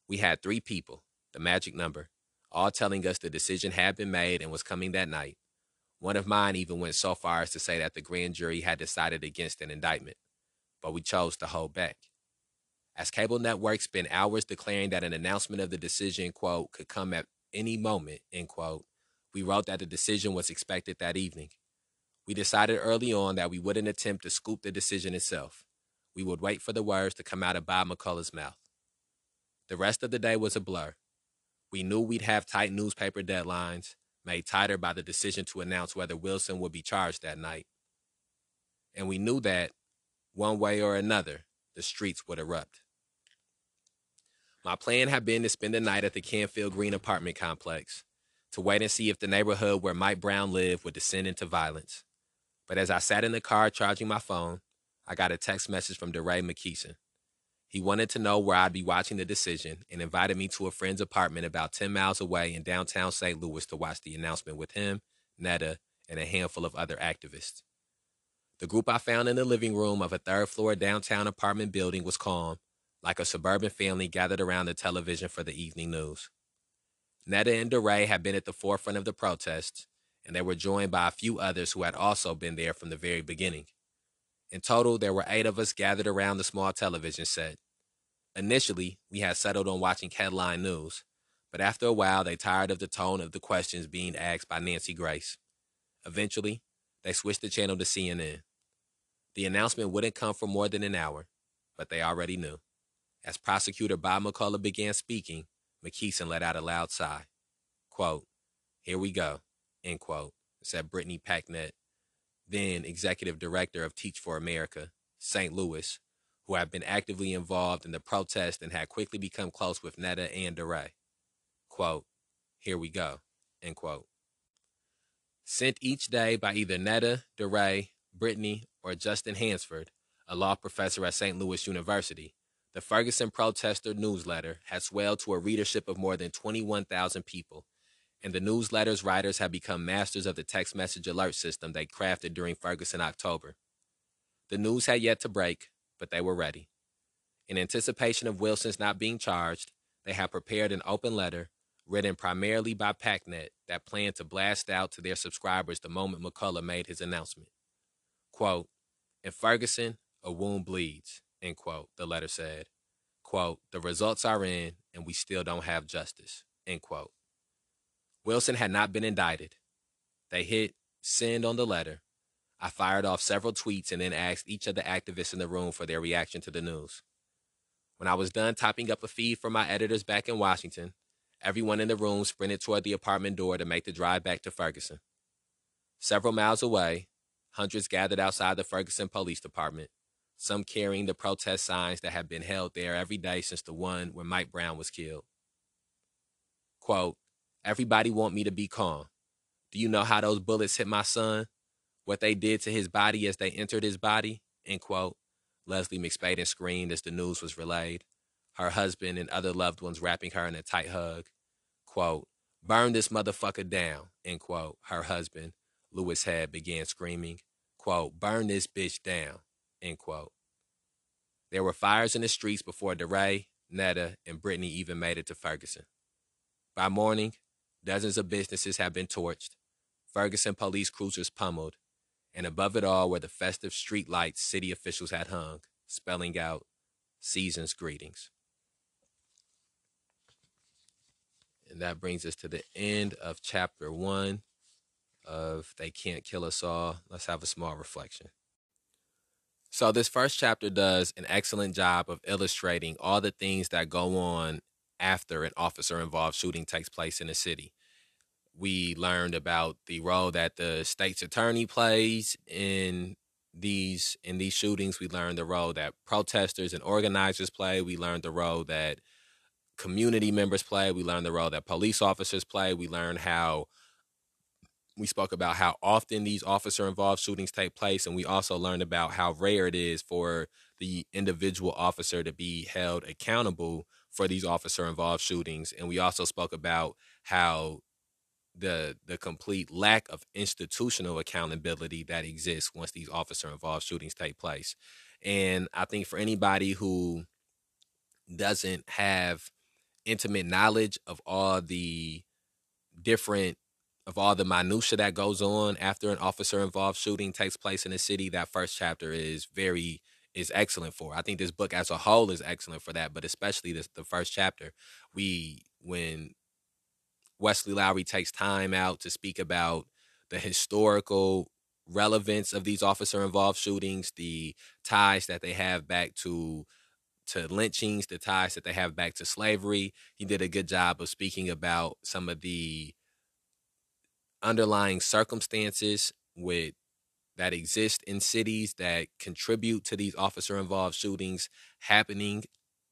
We 0.08 0.17
had 0.17 0.41
three 0.41 0.62
people, 0.62 1.04
the 1.34 1.39
magic 1.39 1.76
number, 1.76 2.10
all 2.52 2.72
telling 2.72 3.06
us 3.06 3.17
the 3.17 3.30
decision 3.30 3.74
had 3.74 3.96
been 3.96 4.12
made 4.12 4.41
and 4.41 4.52
was 4.52 4.63
coming 4.63 4.93
that 4.93 5.10
night. 5.10 5.38
One 6.00 6.15
of 6.15 6.28
mine 6.28 6.56
even 6.56 6.80
went 6.80 6.96
so 6.96 7.15
far 7.15 7.41
as 7.41 7.52
to 7.52 7.60
say 7.60 7.80
that 7.80 7.93
the 7.93 8.02
grand 8.02 8.36
jury 8.36 8.62
had 8.62 8.80
decided 8.80 9.24
against 9.24 9.62
an 9.62 9.72
indictment, 9.72 10.17
but 10.82 10.93
we 10.93 11.02
chose 11.02 11.36
to 11.38 11.48
hold 11.48 11.74
back. 11.74 11.98
As 12.97 13.12
cable 13.12 13.38
networks 13.38 13.83
spent 13.83 14.07
hours 14.10 14.43
declaring 14.43 14.89
that 14.89 15.03
an 15.03 15.13
announcement 15.13 15.62
of 15.62 15.69
the 15.69 15.77
decision, 15.77 16.31
quote, 16.31 16.71
could 16.71 16.88
come 16.88 17.13
at 17.13 17.27
any 17.53 17.77
moment, 17.77 18.21
end 18.33 18.49
quote, 18.49 18.86
we 19.36 19.43
wrote 19.43 19.67
that 19.67 19.79
the 19.79 19.86
decision 19.86 20.33
was 20.33 20.49
expected 20.49 20.97
that 20.97 21.15
evening. 21.15 21.49
We 22.27 22.33
decided 22.33 22.79
early 22.79 23.13
on 23.13 23.36
that 23.36 23.51
we 23.51 23.60
wouldn't 23.60 23.88
attempt 23.88 24.23
to 24.23 24.31
scoop 24.31 24.63
the 24.63 24.71
decision 24.71 25.13
itself. 25.13 25.63
We 26.15 26.23
would 26.23 26.41
wait 26.41 26.62
for 26.63 26.73
the 26.73 26.81
words 26.81 27.13
to 27.15 27.23
come 27.23 27.43
out 27.43 27.55
of 27.55 27.67
Bob 27.67 27.88
McCulloch's 27.88 28.33
mouth. 28.33 28.57
The 29.69 29.77
rest 29.77 30.01
of 30.01 30.10
the 30.10 30.17
day 30.17 30.36
was 30.36 30.55
a 30.55 30.60
blur. 30.60 30.95
We 31.71 31.83
knew 31.83 31.99
we'd 31.99 32.23
have 32.23 32.47
tight 32.47 32.71
newspaper 32.71 33.21
deadlines, 33.21 33.93
made 34.25 34.47
tighter 34.47 34.77
by 34.77 34.93
the 34.93 35.03
decision 35.03 35.45
to 35.45 35.62
announce 35.62 35.95
whether 35.95 36.17
Wilson 36.17 36.60
would 36.60 36.71
be 36.71 36.81
charged 36.81 37.21
that 37.21 37.38
night. 37.38 37.67
And 38.95 39.07
we 39.07 39.19
knew 39.19 39.39
that, 39.41 39.71
one 40.33 40.57
way 40.57 40.81
or 40.81 40.95
another, 40.95 41.41
the 41.75 41.83
streets 41.83 42.23
would 42.27 42.39
erupt. 42.39 42.81
My 44.67 44.75
plan 44.75 45.08
had 45.08 45.23
been 45.23 45.43
to 45.43 45.49
spend 45.49 45.73
the 45.73 45.80
night 45.80 46.03
at 46.03 46.12
the 46.12 46.19
Canfield 46.19 46.73
Green 46.73 46.93
apartment 46.93 47.38
complex, 47.38 48.03
to 48.51 48.60
wait 48.60 48.82
and 48.82 48.91
see 48.91 49.10
if 49.10 49.17
the 49.17 49.25
neighborhood 49.25 49.82
where 49.82 49.93
Mike 49.93 50.19
Brown 50.19 50.51
lived 50.51 50.84
would 50.84 50.93
descend 50.93 51.25
into 51.25 51.45
violence. 51.45 52.03
But 52.67 52.77
as 52.77 52.89
I 52.89 52.99
sat 52.99 53.23
in 53.23 53.32
the 53.32 53.39
car 53.39 53.69
charging 53.69 54.10
my 54.10 54.19
phone, 54.19 54.60
I 55.08 55.15
got 55.15 55.32
a 55.32 55.38
text 55.38 55.69
message 55.69 55.97
from 55.97 56.12
DeRay 56.12 56.41
Mckesson. 56.41 56.95
He 57.69 57.80
wanted 57.80 58.10
to 58.10 58.19
know 58.19 58.39
where 58.39 58.58
I'd 58.58 58.73
be 58.73 58.84
watching 58.84 59.15
the 59.15 59.23
decision 59.23 59.86
and 59.89 60.01
invited 60.01 60.36
me 60.36 60.49
to 60.49 60.67
a 60.67 60.71
friend's 60.71 60.99
apartment 60.99 61.45
about 61.45 61.71
10 61.71 61.93
miles 61.93 62.19
away 62.19 62.53
in 62.53 62.63
downtown 62.63 63.13
St. 63.13 63.41
Louis 63.41 63.65
to 63.67 63.77
watch 63.77 64.01
the 64.01 64.15
announcement 64.15 64.58
with 64.58 64.73
him, 64.73 64.99
Netta, 65.39 65.77
and 66.10 66.19
a 66.19 66.25
handful 66.25 66.65
of 66.65 66.75
other 66.75 66.97
activists. 66.97 67.62
The 68.60 68.67
group 68.67 68.89
I 68.89 68.97
found 68.97 69.30
in 69.30 69.38
the 69.38 69.45
living 69.45 69.77
room 69.77 70.01
of 70.01 70.12
a 70.12 70.17
third 70.17 70.49
floor 70.49 70.75
downtown 70.75 71.25
apartment 71.25 71.71
building 71.71 72.03
was 72.03 72.17
calm, 72.17 72.58
like 73.08 73.22
a 73.22 73.26
suburban 73.26 73.70
family 73.70 74.10
gathered 74.10 74.41
around 74.41 74.65
the 74.65 74.74
television 74.74 75.30
for 75.30 75.41
the 75.41 75.63
evening 75.63 75.89
news. 75.91 76.30
Netta 77.26 77.56
and 77.56 77.72
DeRay 77.72 78.06
had 78.06 78.22
been 78.22 78.36
at 78.36 78.43
the 78.43 78.52
forefront 78.52 78.98
of 78.98 79.06
the 79.06 79.13
protests, 79.13 79.88
and 80.26 80.36
they 80.36 80.41
were 80.41 80.56
joined 80.56 80.91
by 80.91 81.08
a 81.08 81.12
few 81.12 81.39
others 81.39 81.72
who 81.72 81.84
had 81.84 81.96
also 81.96 82.36
been 82.36 82.58
there 82.58 82.74
from 82.74 82.89
the 82.89 82.98
very 82.98 83.22
beginning. 83.22 83.63
In 84.52 84.60
total, 84.60 84.98
there 84.98 85.13
were 85.13 85.24
eight 85.30 85.46
of 85.46 85.58
us 85.58 85.72
gathered 85.72 86.06
around 86.06 86.36
the 86.36 86.43
small 86.43 86.74
television 86.74 87.24
set. 87.24 87.56
Initially, 88.36 89.00
we 89.10 89.22
had 89.22 89.38
settled 89.38 89.70
on 89.70 89.80
watching 89.80 90.12
headline 90.12 90.62
news, 90.62 91.06
but 91.50 91.62
after 91.62 91.86
a 91.86 91.93
while, 91.93 92.26
they 92.26 92.36
tired 92.36 92.72
of 92.72 92.80
the 92.80 92.89
tone 92.89 93.22
of 93.22 93.32
the 93.32 93.39
questions 93.39 93.88
being 93.88 94.17
asked 94.17 94.50
by 94.50 94.60
Nancy 94.60 94.93
Grace. 94.93 95.38
Eventually, 96.06 96.62
they 97.06 97.13
switched 97.13 97.39
the 97.39 97.50
channel 97.50 97.78
to 97.78 97.86
CNN. 97.86 98.41
The 99.36 99.46
announcement 99.46 99.91
wouldn't 99.91 100.13
come 100.15 100.34
for 100.34 100.48
more 100.48 100.67
than 100.67 100.84
an 100.84 100.93
hour, 100.93 101.28
but 101.78 101.88
they 101.88 102.02
already 102.02 102.36
knew. 102.36 102.58
As 103.27 103.35
prosecutor 103.35 103.97
Bob 103.97 104.23
McCulloch 104.23 104.61
began 104.61 104.93
speaking, 104.93 105.47
Mckesson 105.85 106.27
let 106.27 106.41
out 106.41 106.55
a 106.55 106.61
loud 106.61 106.91
sigh. 106.91 107.25
Quote, 107.89 108.23
Here 108.83 108.97
we 108.97 109.11
go, 109.11 109.41
end 109.83 109.99
quote, 109.99 110.31
said 110.63 110.89
Brittany 110.89 111.19
Packnett, 111.19 111.71
then 112.47 112.85
executive 112.85 113.37
director 113.37 113.83
of 113.83 113.93
Teach 113.93 114.17
for 114.17 114.37
America, 114.37 114.91
St. 115.19 115.51
Louis, 115.51 115.99
who 116.47 116.55
had 116.55 116.71
been 116.71 116.83
actively 116.83 117.33
involved 117.33 117.83
in 117.83 117.91
the 117.91 117.99
protest 117.99 118.61
and 118.61 118.71
had 118.71 118.87
quickly 118.87 119.19
become 119.19 119.51
close 119.51 119.83
with 119.83 119.97
Netta 119.97 120.33
and 120.33 120.55
DeRay. 120.55 120.93
Quote, 121.67 122.05
Here 122.59 122.77
we 122.77 122.87
go, 122.87 123.19
end 123.61 123.75
quote. 123.75 124.05
Sent 125.43 125.77
each 125.81 126.05
day 126.05 126.37
by 126.37 126.53
either 126.53 126.77
Netta, 126.77 127.25
DeRay, 127.37 127.89
Brittany, 128.17 128.69
or 128.81 128.95
Justin 128.95 129.35
Hansford, 129.35 129.91
a 130.29 130.35
law 130.37 130.55
professor 130.55 131.05
at 131.05 131.13
St. 131.13 131.37
Louis 131.37 131.67
University, 131.67 132.33
the 132.77 132.81
Ferguson 132.81 133.31
Protester 133.31 133.95
newsletter 133.95 134.59
had 134.65 134.83
swelled 134.83 135.17
to 135.21 135.33
a 135.33 135.39
readership 135.39 135.87
of 135.87 135.97
more 135.97 136.15
than 136.15 136.29
21,000 136.29 137.25
people, 137.25 137.65
and 138.21 138.33
the 138.33 138.39
newsletter's 138.39 139.03
writers 139.03 139.39
had 139.39 139.51
become 139.51 139.83
masters 139.83 140.27
of 140.27 140.35
the 140.35 140.43
text 140.43 140.75
message 140.75 141.07
alert 141.07 141.33
system 141.33 141.73
they 141.73 141.87
crafted 141.87 142.35
during 142.35 142.53
Ferguson 142.53 143.01
October. 143.01 143.55
The 144.51 144.59
news 144.59 144.85
had 144.85 145.01
yet 145.01 145.19
to 145.21 145.27
break, 145.27 145.69
but 145.99 146.11
they 146.11 146.21
were 146.21 146.35
ready. 146.35 146.69
In 147.47 147.57
anticipation 147.57 148.27
of 148.27 148.39
Wilson's 148.39 148.79
not 148.79 148.99
being 148.99 149.17
charged, 149.17 149.71
they 150.05 150.13
had 150.13 150.29
prepared 150.29 150.71
an 150.71 150.83
open 150.85 151.15
letter 151.15 151.49
written 151.87 152.13
primarily 152.13 152.75
by 152.75 152.93
Packnett, 152.93 153.49
that 153.67 153.87
planned 153.87 154.17
to 154.17 154.23
blast 154.23 154.69
out 154.69 154.91
to 154.91 155.01
their 155.01 155.15
subscribers 155.15 155.79
the 155.79 155.89
moment 155.89 156.21
McCulloch 156.21 156.63
made 156.63 156.85
his 156.85 157.01
announcement. 157.01 157.49
Quote, 158.31 158.67
In 159.23 159.31
Ferguson, 159.31 159.97
a 160.23 160.31
wound 160.31 160.65
bleeds 160.65 161.23
end 161.41 161.58
quote, 161.58 161.89
the 161.97 162.06
letter 162.06 162.28
said. 162.28 162.65
Quote, 163.23 163.60
the 163.71 163.80
results 163.80 164.23
are 164.26 164.43
in 164.45 164.73
and 164.93 165.06
we 165.06 165.13
still 165.13 165.43
don't 165.43 165.65
have 165.65 165.86
justice, 165.86 166.43
end 166.65 166.82
quote. 166.82 167.12
Wilson 168.23 168.56
had 168.56 168.71
not 168.71 168.91
been 168.91 169.04
indicted. 169.04 169.56
They 170.32 170.43
hit 170.43 170.76
send 171.02 171.45
on 171.45 171.56
the 171.56 171.65
letter. 171.65 172.02
I 172.60 172.69
fired 172.69 173.06
off 173.06 173.21
several 173.21 173.54
tweets 173.54 173.91
and 173.91 174.02
then 174.02 174.13
asked 174.13 174.47
each 174.47 174.67
of 174.67 174.76
the 174.76 174.82
activists 174.82 175.34
in 175.34 175.39
the 175.39 175.47
room 175.47 175.71
for 175.71 175.86
their 175.86 176.02
reaction 176.02 176.41
to 176.41 176.52
the 176.52 176.62
news. 176.62 177.04
When 177.97 178.08
I 178.08 178.15
was 178.15 178.32
done 178.32 178.56
typing 178.56 178.91
up 178.91 179.04
a 179.04 179.08
feed 179.08 179.39
for 179.39 179.50
my 179.50 179.67
editors 179.69 180.04
back 180.04 180.28
in 180.28 180.39
Washington, 180.39 180.93
everyone 181.41 181.80
in 181.80 181.88
the 181.88 181.95
room 181.95 182.26
sprinted 182.26 182.62
toward 182.62 182.84
the 182.84 182.93
apartment 182.93 183.36
door 183.36 183.58
to 183.58 183.65
make 183.65 183.86
the 183.86 183.91
drive 183.91 184.23
back 184.23 184.41
to 184.43 184.52
Ferguson. 184.52 185.00
Several 186.00 186.34
miles 186.34 186.62
away, 186.62 187.08
hundreds 187.52 187.88
gathered 187.88 188.19
outside 188.19 188.58
the 188.58 188.63
Ferguson 188.63 189.08
Police 189.08 189.39
Department, 189.39 189.89
some 190.38 190.63
carrying 190.63 191.08
the 191.08 191.13
protest 191.13 191.65
signs 191.65 192.02
that 192.02 192.12
have 192.12 192.30
been 192.30 192.43
held 192.43 192.73
there 192.76 192.95
every 192.95 193.17
day 193.17 193.41
since 193.41 193.62
the 193.63 193.73
one 193.73 194.10
where 194.10 194.26
Mike 194.26 194.52
Brown 194.52 194.78
was 194.78 194.89
killed. 194.91 195.26
Quote, 196.80 197.17
Everybody 197.65 198.12
want 198.12 198.34
me 198.34 198.43
to 198.45 198.52
be 198.52 198.67
calm. 198.67 199.06
Do 199.71 199.80
you 199.80 199.89
know 199.89 200.04
how 200.04 200.21
those 200.21 200.39
bullets 200.39 200.78
hit 200.78 200.88
my 200.88 201.02
son? 201.02 201.47
What 202.06 202.21
they 202.21 202.36
did 202.36 202.62
to 202.62 202.71
his 202.71 202.88
body 202.88 203.28
as 203.28 203.36
they 203.36 203.52
entered 203.52 203.84
his 203.84 203.97
body? 203.97 204.41
End 204.65 204.80
quote. 204.80 205.17
Lesley 205.65 206.00
McSpadden 206.00 206.47
screamed 206.47 206.93
as 206.93 207.02
the 207.02 207.12
news 207.12 207.41
was 207.41 207.58
relayed, 207.58 208.06
her 208.54 208.69
husband 208.69 209.17
and 209.17 209.30
other 209.30 209.52
loved 209.52 209.82
ones 209.82 210.02
wrapping 210.02 210.32
her 210.32 210.47
in 210.47 210.56
a 210.56 210.63
tight 210.63 210.88
hug. 210.88 211.26
Quote, 211.86 212.28
Burn 212.63 212.93
this 212.93 213.10
motherfucker 213.10 213.67
down, 213.69 214.08
end 214.23 214.39
quote. 214.39 214.78
Her 214.84 215.04
husband, 215.04 215.54
Louis 215.91 216.23
Head, 216.23 216.52
began 216.52 216.86
screaming. 216.86 217.39
Quote, 217.78 218.19
Burn 218.19 218.47
this 218.47 218.67
bitch 218.67 219.02
down, 219.04 219.39
End 219.81 219.97
quote. 219.97 220.31
There 221.51 221.63
were 221.63 221.73
fires 221.73 222.15
in 222.15 222.21
the 222.21 222.27
streets 222.27 222.61
before 222.61 222.95
DeRay, 222.95 223.47
Netta, 223.69 224.17
and 224.25 224.41
Brittany 224.41 224.69
even 224.69 224.99
made 224.99 225.17
it 225.17 225.27
to 225.27 225.35
Ferguson. 225.35 225.83
By 226.75 226.89
morning, 226.89 227.33
dozens 227.83 228.17
of 228.17 228.29
businesses 228.29 228.77
had 228.77 228.93
been 228.93 229.07
torched, 229.07 229.51
Ferguson 230.05 230.55
police 230.55 230.89
cruisers 230.89 231.29
pummeled, 231.29 231.75
and 232.33 232.45
above 232.45 232.75
it 232.75 232.83
all 232.83 233.09
were 233.09 233.19
the 233.19 233.27
festive 233.27 233.73
street 233.73 234.09
lights 234.09 234.41
city 234.41 234.71
officials 234.71 235.11
had 235.11 235.27
hung, 235.27 235.61
spelling 235.87 236.37
out 236.37 236.65
season's 237.19 237.73
greetings. 237.73 238.29
And 241.69 241.81
that 241.81 241.99
brings 241.99 242.25
us 242.25 242.35
to 242.37 242.47
the 242.47 242.63
end 242.75 243.13
of 243.15 243.41
chapter 243.41 243.91
one 243.91 244.41
of 245.25 245.73
They 245.77 245.91
Can't 245.91 246.23
Kill 246.23 246.45
Us 246.45 246.63
All. 246.63 246.97
Let's 247.09 247.25
have 247.25 247.43
a 247.43 247.47
small 247.47 247.75
reflection. 247.75 248.29
So 249.69 249.91
this 249.91 250.08
first 250.08 250.38
chapter 250.39 250.69
does 250.69 251.13
an 251.17 251.25
excellent 251.27 251.75
job 251.75 252.10
of 252.10 252.19
illustrating 252.25 252.95
all 252.99 253.21
the 253.21 253.32
things 253.32 253.69
that 253.69 253.89
go 253.89 254.17
on 254.17 254.60
after 254.99 255.43
an 255.43 255.51
officer 255.56 255.99
involved 255.99 256.36
shooting 256.36 256.65
takes 256.65 256.89
place 256.89 257.21
in 257.21 257.30
a 257.30 257.36
city. 257.36 257.73
We 258.58 258.95
learned 258.95 259.36
about 259.36 259.77
the 259.86 260.01
role 260.01 260.32
that 260.32 260.56
the 260.56 260.84
state's 260.84 261.21
attorney 261.21 261.65
plays 261.65 262.36
in 262.47 263.15
these 263.53 264.17
in 264.23 264.38
these 264.39 264.53
shootings. 264.53 264.99
We 264.99 265.08
learned 265.08 265.38
the 265.38 265.45
role 265.45 265.73
that 265.73 265.93
protesters 266.06 266.73
and 266.73 266.84
organizers 266.84 267.49
play. 267.49 267.82
We 267.82 267.97
learned 267.97 268.23
the 268.23 268.32
role 268.32 268.63
that 268.65 268.99
community 269.77 270.32
members 270.32 270.63
play. 270.63 270.91
We 270.91 271.03
learned 271.03 271.25
the 271.25 271.32
role 271.32 271.51
that 271.51 271.65
police 271.65 272.01
officers 272.01 272.43
play. 272.43 272.73
We 272.73 272.88
learned 272.88 273.19
how 273.19 273.67
we 274.97 275.07
spoke 275.07 275.31
about 275.31 275.55
how 275.57 275.75
often 275.83 276.23
these 276.23 276.43
officer 276.43 276.88
involved 276.88 277.21
shootings 277.21 277.51
take 277.51 277.75
place 277.75 278.05
and 278.07 278.15
we 278.15 278.25
also 278.25 278.57
learned 278.57 278.81
about 278.81 279.12
how 279.13 279.33
rare 279.33 279.67
it 279.67 279.75
is 279.75 280.01
for 280.01 280.47
the 280.79 281.05
individual 281.13 281.71
officer 281.73 282.23
to 282.23 282.33
be 282.33 282.65
held 282.65 283.03
accountable 283.03 283.86
for 284.12 284.27
these 284.27 284.45
officer 284.45 284.86
involved 284.88 285.21
shootings. 285.21 285.71
And 285.71 285.88
we 285.88 285.99
also 285.99 286.25
spoke 286.25 286.53
about 286.53 286.95
how 287.23 287.79
the 288.55 288.97
the 289.05 289.17
complete 289.17 289.71
lack 289.71 290.07
of 290.10 290.23
institutional 290.33 291.19
accountability 291.19 292.03
that 292.03 292.25
exists 292.25 292.71
once 292.75 292.91
these 292.91 293.10
officer 293.10 293.49
involved 293.51 293.86
shootings 293.86 294.15
take 294.15 294.39
place. 294.39 294.75
And 295.23 295.67
i 295.73 295.86
think 295.86 296.07
for 296.07 296.17
anybody 296.19 296.71
who 296.71 297.25
doesn't 298.36 298.83
have 298.89 299.49
intimate 300.05 300.45
knowledge 300.45 300.99
of 301.07 301.21
all 301.25 301.62
the 301.62 302.23
different 303.01 303.57
of 304.08 304.17
all 304.17 304.36
the 304.36 304.46
minutia 304.46 304.98
that 304.98 305.13
goes 305.13 305.41
on 305.41 305.78
after 305.78 306.10
an 306.12 306.17
officer 306.20 306.62
involved 306.62 306.98
shooting 306.98 307.34
takes 307.34 307.58
place 307.58 307.86
in 307.86 307.91
a 307.93 308.00
city 308.00 308.30
that 308.30 308.50
first 308.50 308.78
chapter 308.78 309.12
is 309.12 309.46
very 309.54 310.02
is 310.34 310.52
excellent 310.56 310.93
for. 310.93 311.13
I 311.15 311.22
think 311.24 311.39
this 311.39 311.52
book 311.52 311.74
as 311.74 311.91
a 311.91 311.98
whole 311.98 312.32
is 312.32 312.41
excellent 312.46 312.82
for 312.82 312.93
that 312.93 313.13
but 313.13 313.26
especially 313.26 313.74
this 313.74 313.89
the 313.96 314.06
first 314.06 314.34
chapter. 314.34 314.72
We 315.13 315.63
when 315.82 316.32
wesley 317.39 317.74
lowery 317.74 318.04
takes 318.04 318.32
time 318.32 318.74
out 318.74 319.00
to 319.02 319.10
speak 319.10 319.39
about 319.39 319.86
the 320.30 320.39
historical 320.39 321.52
relevance 321.89 322.54
of 322.54 322.63
these 322.63 322.82
officer 322.84 323.24
involved 323.24 323.60
shootings 323.60 324.12
the 324.15 324.56
ties 324.84 325.28
that 325.28 325.41
they 325.41 325.54
have 325.54 325.88
back 325.88 326.13
to 326.15 326.65
to 327.28 327.48
lynchings 327.48 328.08
the 328.08 328.17
ties 328.17 328.56
that 328.56 328.63
they 328.63 328.74
have 328.74 328.96
back 328.96 329.13
to 329.15 329.26
slavery 329.26 329.93
he 330.17 330.26
did 330.26 330.41
a 330.41 330.48
good 330.50 330.67
job 330.67 331.02
of 331.02 331.10
speaking 331.10 331.50
about 331.50 331.98
some 332.04 332.30
of 332.30 332.41
the 332.41 332.93
underlying 334.43 335.02
circumstances 335.02 336.13
with 336.36 336.73
that 337.38 337.54
exist 337.54 338.04
in 338.04 338.19
cities 338.19 338.76
that 338.78 339.08
contribute 339.19 339.84
to 339.86 339.95
these 339.95 340.15
officer 340.15 340.58
involved 340.58 340.95
shootings 340.95 341.50
happening 341.80 342.43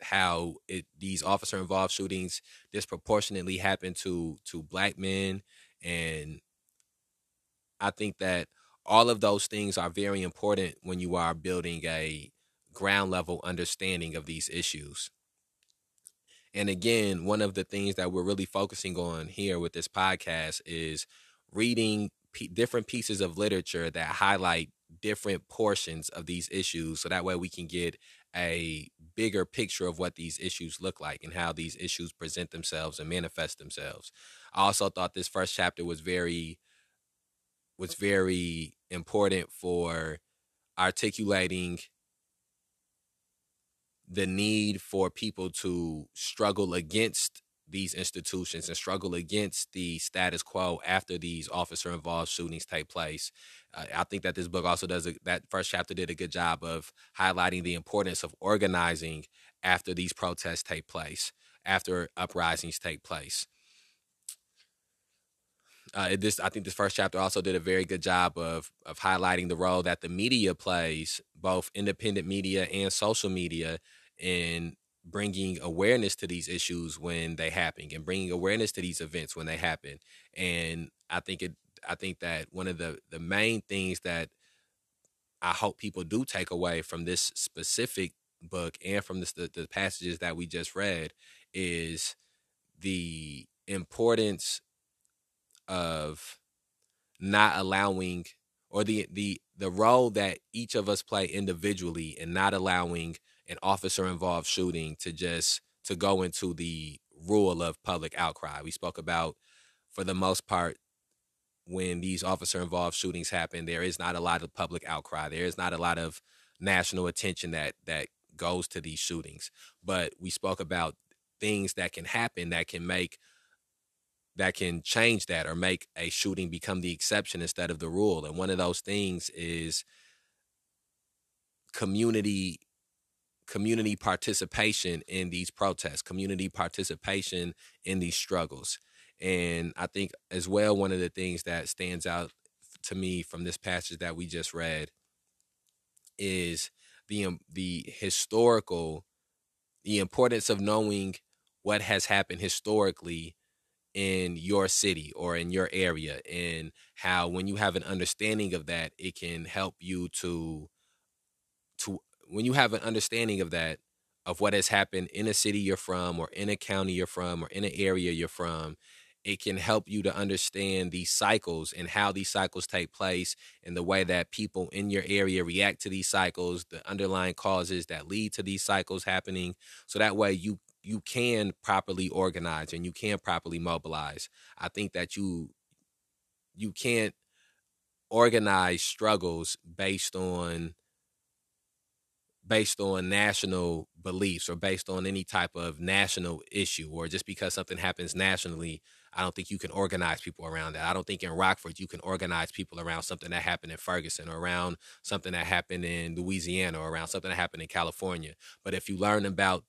how 0.01 0.55
it 0.67 0.85
these 0.99 1.23
officer 1.23 1.57
involved 1.57 1.91
shootings 1.93 2.41
disproportionately 2.73 3.57
happen 3.57 3.93
to 3.93 4.37
to 4.45 4.61
black 4.63 4.97
men 4.97 5.41
and 5.83 6.41
i 7.79 7.89
think 7.89 8.17
that 8.19 8.47
all 8.85 9.09
of 9.09 9.19
those 9.21 9.47
things 9.47 9.77
are 9.77 9.89
very 9.89 10.21
important 10.21 10.75
when 10.83 10.99
you 10.99 11.15
are 11.15 11.33
building 11.33 11.81
a 11.85 12.31
ground 12.73 13.09
level 13.09 13.41
understanding 13.43 14.15
of 14.15 14.25
these 14.27 14.47
issues. 14.49 15.09
And 16.53 16.69
again 16.69 17.25
one 17.25 17.41
of 17.41 17.53
the 17.53 17.63
things 17.63 17.95
that 17.95 18.11
we're 18.11 18.23
really 18.23 18.45
focusing 18.45 18.95
on 18.97 19.27
here 19.27 19.59
with 19.59 19.73
this 19.73 19.87
podcast 19.87 20.61
is 20.65 21.05
reading 21.55 22.11
p- 22.33 22.47
different 22.47 22.87
pieces 22.87 23.21
of 23.21 23.37
literature 23.37 23.89
that 23.91 24.07
highlight 24.07 24.69
different 25.01 25.47
portions 25.49 26.09
of 26.09 26.25
these 26.25 26.49
issues 26.51 27.01
so 27.01 27.09
that 27.09 27.25
way 27.25 27.35
we 27.35 27.49
can 27.49 27.67
get 27.67 27.97
a 28.35 28.89
bigger 29.15 29.45
picture 29.45 29.87
of 29.87 29.99
what 29.99 30.15
these 30.15 30.39
issues 30.39 30.79
look 30.81 30.99
like 30.99 31.23
and 31.23 31.33
how 31.33 31.51
these 31.53 31.75
issues 31.79 32.11
present 32.13 32.51
themselves 32.51 32.99
and 32.99 33.09
manifest 33.09 33.57
themselves. 33.59 34.11
I 34.53 34.63
also 34.63 34.89
thought 34.89 35.13
this 35.13 35.27
first 35.29 35.55
chapter 35.55 35.85
was 35.85 36.01
very 36.01 36.59
was 37.77 37.95
very 37.95 38.75
important 38.89 39.51
for 39.51 40.19
articulating 40.79 41.79
the 44.07 44.27
need 44.27 44.81
for 44.81 45.09
people 45.09 45.49
to 45.49 46.07
struggle 46.13 46.73
against 46.73 47.41
these 47.67 47.93
institutions 47.93 48.67
and 48.67 48.77
struggle 48.77 49.15
against 49.15 49.71
the 49.73 49.97
status 49.99 50.43
quo 50.43 50.79
after 50.85 51.17
these 51.17 51.49
officer 51.49 51.91
involved 51.91 52.29
shootings 52.29 52.65
take 52.65 52.87
place. 52.87 53.31
Uh, 53.73 53.85
I 53.95 54.03
think 54.03 54.23
that 54.23 54.35
this 54.35 54.47
book 54.47 54.65
also 54.65 54.87
does 54.87 55.07
a, 55.07 55.15
that 55.23 55.43
first 55.49 55.71
chapter 55.71 55.93
did 55.93 56.09
a 56.09 56.15
good 56.15 56.31
job 56.31 56.63
of 56.63 56.93
highlighting 57.17 57.63
the 57.63 57.73
importance 57.73 58.23
of 58.23 58.35
organizing 58.39 59.25
after 59.63 59.93
these 59.93 60.13
protests 60.13 60.63
take 60.63 60.87
place, 60.87 61.31
after 61.65 62.09
uprisings 62.15 62.79
take 62.79 63.03
place. 63.03 63.47
Uh, 65.93 66.15
this 66.19 66.39
I 66.39 66.49
think 66.49 66.65
this 66.65 66.73
first 66.73 66.95
chapter 66.95 67.19
also 67.19 67.41
did 67.41 67.55
a 67.55 67.59
very 67.59 67.85
good 67.85 68.01
job 68.01 68.37
of 68.37 68.71
of 68.85 68.99
highlighting 68.99 69.49
the 69.49 69.55
role 69.55 69.83
that 69.83 70.01
the 70.01 70.09
media 70.09 70.53
plays, 70.55 71.21
both 71.35 71.71
independent 71.73 72.27
media 72.27 72.65
and 72.65 72.91
social 72.91 73.29
media, 73.29 73.79
in 74.17 74.75
bringing 75.05 75.59
awareness 75.61 76.15
to 76.17 76.27
these 76.27 76.49
issues 76.49 76.99
when 76.99 77.35
they 77.35 77.49
happen 77.49 77.89
and 77.93 78.05
bringing 78.05 78.31
awareness 78.31 78.71
to 78.73 78.81
these 78.81 79.01
events 79.01 79.35
when 79.35 79.45
they 79.45 79.57
happen. 79.57 79.99
And 80.35 80.89
i 81.09 81.19
think 81.19 81.41
it 81.43 81.53
i 81.87 81.93
think 81.95 82.19
that 82.19 82.47
one 82.51 82.67
of 82.67 82.77
the 82.79 82.97
the 83.11 83.19
main 83.19 83.61
things 83.61 83.99
that 84.01 84.29
i 85.41 85.51
hope 85.51 85.77
people 85.77 86.03
do 86.03 86.25
take 86.25 86.51
away 86.51 86.81
from 86.81 87.05
this 87.05 87.31
specific 87.35 88.13
book 88.41 88.77
and 88.85 89.03
from 89.03 89.19
this, 89.19 89.31
the, 89.33 89.49
the 89.53 89.67
passages 89.67 90.19
that 90.19 90.35
we 90.35 90.45
just 90.45 90.75
read 90.75 91.13
is 91.53 92.15
the 92.79 93.45
importance 93.67 94.61
of 95.67 96.39
not 97.19 97.57
allowing 97.57 98.25
or 98.69 98.83
the 98.83 99.07
the 99.11 99.41
the 99.57 99.71
role 99.71 100.09
that 100.11 100.39
each 100.53 100.75
of 100.75 100.89
us 100.89 101.01
play 101.01 101.25
individually 101.25 102.17
and 102.19 102.33
not 102.33 102.53
allowing 102.53 103.15
an 103.47 103.57
officer 103.61 104.07
involved 104.07 104.47
shooting 104.47 104.95
to 104.99 105.11
just 105.11 105.61
to 105.85 105.95
go 105.95 106.21
into 106.21 106.53
the 106.53 106.99
rule 107.27 107.61
of 107.61 107.81
public 107.83 108.13
outcry. 108.17 108.61
We 108.63 108.71
spoke 108.71 108.97
about 108.97 109.35
for 109.91 110.03
the 110.03 110.15
most 110.15 110.47
part 110.47 110.77
when 111.67 112.01
these 112.01 112.23
officer 112.23 112.61
involved 112.61 112.95
shootings 112.95 113.29
happen, 113.29 113.65
there 113.65 113.81
is 113.81 113.97
not 113.97 114.15
a 114.15 114.19
lot 114.19 114.43
of 114.43 114.53
public 114.53 114.83
outcry. 114.87 115.29
There 115.29 115.45
is 115.45 115.57
not 115.57 115.73
a 115.73 115.77
lot 115.77 115.97
of 115.97 116.21
national 116.59 117.07
attention 117.07 117.51
that 117.51 117.73
that 117.85 118.07
goes 118.37 118.67
to 118.69 118.81
these 118.81 118.99
shootings. 118.99 119.51
But 119.83 120.13
we 120.19 120.29
spoke 120.29 120.59
about 120.59 120.95
things 121.39 121.73
that 121.73 121.91
can 121.91 122.05
happen 122.05 122.49
that 122.49 122.67
can 122.67 122.85
make 122.85 123.17
that 124.37 124.53
can 124.53 124.81
change 124.81 125.27
that 125.27 125.47
or 125.47 125.55
make 125.55 125.87
a 125.95 126.09
shooting 126.09 126.49
become 126.49 126.81
the 126.81 126.91
exception 126.91 127.41
instead 127.41 127.71
of 127.71 127.79
the 127.79 127.87
rule. 127.87 128.25
And 128.25 128.37
one 128.37 128.49
of 128.49 128.57
those 128.57 128.81
things 128.81 129.29
is 129.29 129.85
community 131.73 132.59
community 133.47 133.95
participation 133.95 135.01
in 135.07 135.29
these 135.29 135.51
protests, 135.51 136.01
community 136.01 136.49
participation 136.49 137.53
in 137.83 137.99
these 137.99 138.15
struggles. 138.15 138.79
And 139.21 139.73
I 139.77 139.87
think 139.87 140.11
as 140.31 140.47
well, 140.47 140.75
one 140.75 140.91
of 140.91 140.99
the 140.99 141.09
things 141.09 141.43
that 141.43 141.69
stands 141.69 142.05
out 142.05 142.31
to 142.83 142.95
me 142.95 143.21
from 143.21 143.43
this 143.43 143.57
passage 143.57 143.99
that 143.99 144.15
we 144.15 144.25
just 144.25 144.53
read 144.53 144.89
is 146.17 146.71
the 147.07 147.25
um, 147.25 147.39
the 147.51 147.85
historical 147.87 149.05
the 149.83 149.99
importance 149.99 150.49
of 150.49 150.59
knowing 150.59 151.15
what 151.61 151.81
has 151.81 152.05
happened 152.05 152.41
historically 152.41 153.35
in 153.93 154.35
your 154.35 154.67
city 154.67 155.11
or 155.15 155.35
in 155.37 155.51
your 155.51 155.69
area 155.71 156.19
and 156.31 156.71
how 156.95 157.27
when 157.27 157.47
you 157.47 157.55
have 157.55 157.75
an 157.75 157.83
understanding 157.83 158.53
of 158.53 158.65
that 158.65 158.91
it 158.97 159.15
can 159.15 159.45
help 159.45 159.75
you 159.79 160.09
to 160.09 160.19
to 160.19 160.69
when 162.29 162.45
you 162.45 162.53
have 162.53 162.73
an 162.73 162.81
understanding 162.81 163.41
of 163.41 163.51
that, 163.51 163.79
of 164.25 164.41
what 164.41 164.53
has 164.53 164.69
happened 164.69 165.09
in 165.13 165.27
a 165.27 165.33
city 165.33 165.59
you're 165.59 165.77
from, 165.77 166.19
or 166.19 166.29
in 166.33 166.49
a 166.49 166.55
county 166.55 166.93
you're 166.93 167.07
from, 167.07 167.43
or 167.43 167.47
in 167.47 167.63
an 167.63 167.71
area 167.75 168.11
you're 168.11 168.27
from, 168.27 168.77
it 169.23 169.41
can 169.41 169.57
help 169.57 169.89
you 169.89 170.03
to 170.03 170.15
understand 170.15 170.91
these 170.91 171.09
cycles 171.11 171.73
and 171.73 171.89
how 171.89 172.11
these 172.11 172.29
cycles 172.29 172.67
take 172.67 172.93
place 172.93 173.35
and 173.63 173.75
the 173.75 173.83
way 173.83 174.03
that 174.03 174.31
people 174.31 174.69
in 174.71 174.91
your 174.91 175.03
area 175.07 175.43
react 175.43 175.81
to 175.81 175.89
these 175.89 176.07
cycles, 176.07 176.65
the 176.69 176.87
underlying 176.89 177.33
causes 177.33 177.87
that 177.87 178.07
lead 178.07 178.33
to 178.33 178.43
these 178.43 178.63
cycles 178.63 179.03
happening. 179.03 179.55
So 179.87 179.99
that 179.99 180.15
way 180.15 180.31
you 180.31 180.59
you 180.83 181.01
can 181.01 181.53
properly 181.63 182.09
organize 182.09 182.71
and 182.71 182.85
you 182.85 182.91
can 182.91 183.17
properly 183.17 183.57
mobilize. 183.57 184.29
I 184.59 184.69
think 184.69 184.93
that 184.93 185.15
you 185.15 185.49
you 186.55 186.71
can't 186.71 187.13
organize 188.09 188.81
struggles 188.81 189.57
based 189.75 190.15
on 190.15 190.75
based 192.47 192.79
on 192.79 193.09
national 193.09 193.87
beliefs 194.01 194.49
or 194.49 194.55
based 194.55 194.89
on 194.89 195.05
any 195.05 195.23
type 195.23 195.55
of 195.55 195.79
national 195.79 196.41
issue 196.51 196.89
or 196.91 197.07
just 197.07 197.25
because 197.25 197.53
something 197.53 197.77
happens 197.77 198.15
nationally 198.15 198.81
i 199.13 199.21
don't 199.21 199.35
think 199.35 199.49
you 199.49 199.57
can 199.57 199.71
organize 199.71 200.21
people 200.21 200.45
around 200.45 200.73
that 200.73 200.85
i 200.85 200.93
don't 200.93 201.07
think 201.07 201.23
in 201.23 201.31
rockford 201.31 201.79
you 201.79 201.87
can 201.87 201.99
organize 202.01 202.51
people 202.51 202.79
around 202.79 203.01
something 203.03 203.31
that 203.31 203.41
happened 203.41 203.71
in 203.71 203.77
ferguson 203.77 204.29
or 204.29 204.37
around 204.37 204.77
something 205.01 205.31
that 205.31 205.45
happened 205.45 205.83
in 205.85 206.15
louisiana 206.15 206.79
or 206.79 206.89
around 206.89 207.07
something 207.07 207.29
that 207.29 207.35
happened 207.35 207.61
in 207.63 207.67
california 207.67 208.33
but 208.63 208.73
if 208.73 208.89
you 208.89 208.97
learn 208.97 209.25
about 209.25 209.63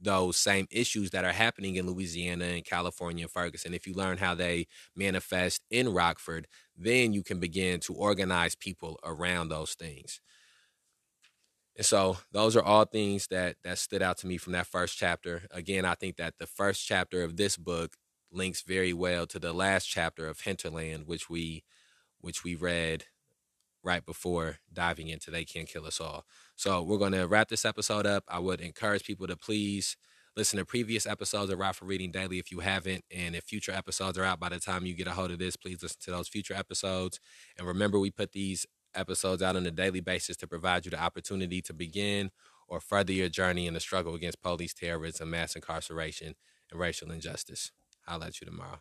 those 0.00 0.36
same 0.36 0.66
issues 0.70 1.10
that 1.10 1.24
are 1.24 1.32
happening 1.32 1.76
in 1.76 1.86
Louisiana 1.86 2.46
and 2.46 2.64
California 2.64 3.24
and 3.24 3.30
Ferguson, 3.30 3.74
if 3.74 3.86
you 3.86 3.94
learn 3.94 4.18
how 4.18 4.34
they 4.34 4.66
manifest 4.96 5.62
in 5.70 5.92
Rockford, 5.92 6.46
then 6.76 7.12
you 7.12 7.22
can 7.22 7.38
begin 7.38 7.80
to 7.80 7.94
organize 7.94 8.54
people 8.54 8.98
around 9.04 9.48
those 9.48 9.74
things. 9.74 10.20
And 11.80 11.86
so 11.86 12.18
those 12.30 12.56
are 12.56 12.62
all 12.62 12.84
things 12.84 13.28
that 13.28 13.56
that 13.64 13.78
stood 13.78 14.02
out 14.02 14.18
to 14.18 14.26
me 14.26 14.36
from 14.36 14.52
that 14.52 14.66
first 14.66 14.98
chapter. 14.98 15.44
Again, 15.50 15.86
I 15.86 15.94
think 15.94 16.18
that 16.18 16.34
the 16.36 16.46
first 16.46 16.86
chapter 16.86 17.22
of 17.22 17.38
this 17.38 17.56
book 17.56 17.96
links 18.30 18.60
very 18.60 18.92
well 18.92 19.26
to 19.28 19.38
the 19.38 19.54
last 19.54 19.86
chapter 19.86 20.28
of 20.28 20.40
Hinterland, 20.40 21.06
which 21.06 21.30
we 21.30 21.64
which 22.20 22.44
we 22.44 22.54
read 22.54 23.04
right 23.82 24.04
before 24.04 24.58
diving 24.70 25.08
into 25.08 25.30
They 25.30 25.46
Can't 25.46 25.66
Kill 25.66 25.86
Us 25.86 26.02
All. 26.02 26.26
So 26.54 26.82
we're 26.82 26.98
to 27.12 27.26
wrap 27.26 27.48
this 27.48 27.64
episode 27.64 28.04
up. 28.04 28.24
I 28.28 28.40
would 28.40 28.60
encourage 28.60 29.04
people 29.04 29.26
to 29.26 29.36
please 29.38 29.96
listen 30.36 30.58
to 30.58 30.66
previous 30.66 31.06
episodes 31.06 31.50
of 31.50 31.58
Rockford 31.58 31.88
Reading 31.88 32.10
Daily 32.10 32.38
if 32.38 32.52
you 32.52 32.60
haven't. 32.60 33.06
And 33.10 33.34
if 33.34 33.44
future 33.44 33.72
episodes 33.72 34.18
are 34.18 34.24
out 34.24 34.38
by 34.38 34.50
the 34.50 34.60
time 34.60 34.84
you 34.84 34.94
get 34.94 35.06
a 35.06 35.12
hold 35.12 35.30
of 35.30 35.38
this, 35.38 35.56
please 35.56 35.82
listen 35.82 36.00
to 36.02 36.10
those 36.10 36.28
future 36.28 36.52
episodes. 36.52 37.20
And 37.56 37.66
remember, 37.66 37.98
we 37.98 38.10
put 38.10 38.32
these 38.32 38.66
episodes 38.94 39.42
out 39.42 39.56
on 39.56 39.66
a 39.66 39.70
daily 39.70 40.00
basis 40.00 40.36
to 40.38 40.46
provide 40.46 40.84
you 40.84 40.90
the 40.90 41.00
opportunity 41.00 41.62
to 41.62 41.72
begin 41.72 42.30
or 42.68 42.80
further 42.80 43.12
your 43.12 43.28
journey 43.28 43.66
in 43.66 43.74
the 43.74 43.80
struggle 43.80 44.14
against 44.14 44.42
police 44.42 44.74
terrorism, 44.74 45.30
mass 45.30 45.56
incarceration, 45.56 46.34
and 46.70 46.80
racial 46.80 47.10
injustice. 47.10 47.72
I'll 48.06 48.18
let 48.18 48.40
you 48.40 48.46
tomorrow. 48.46 48.80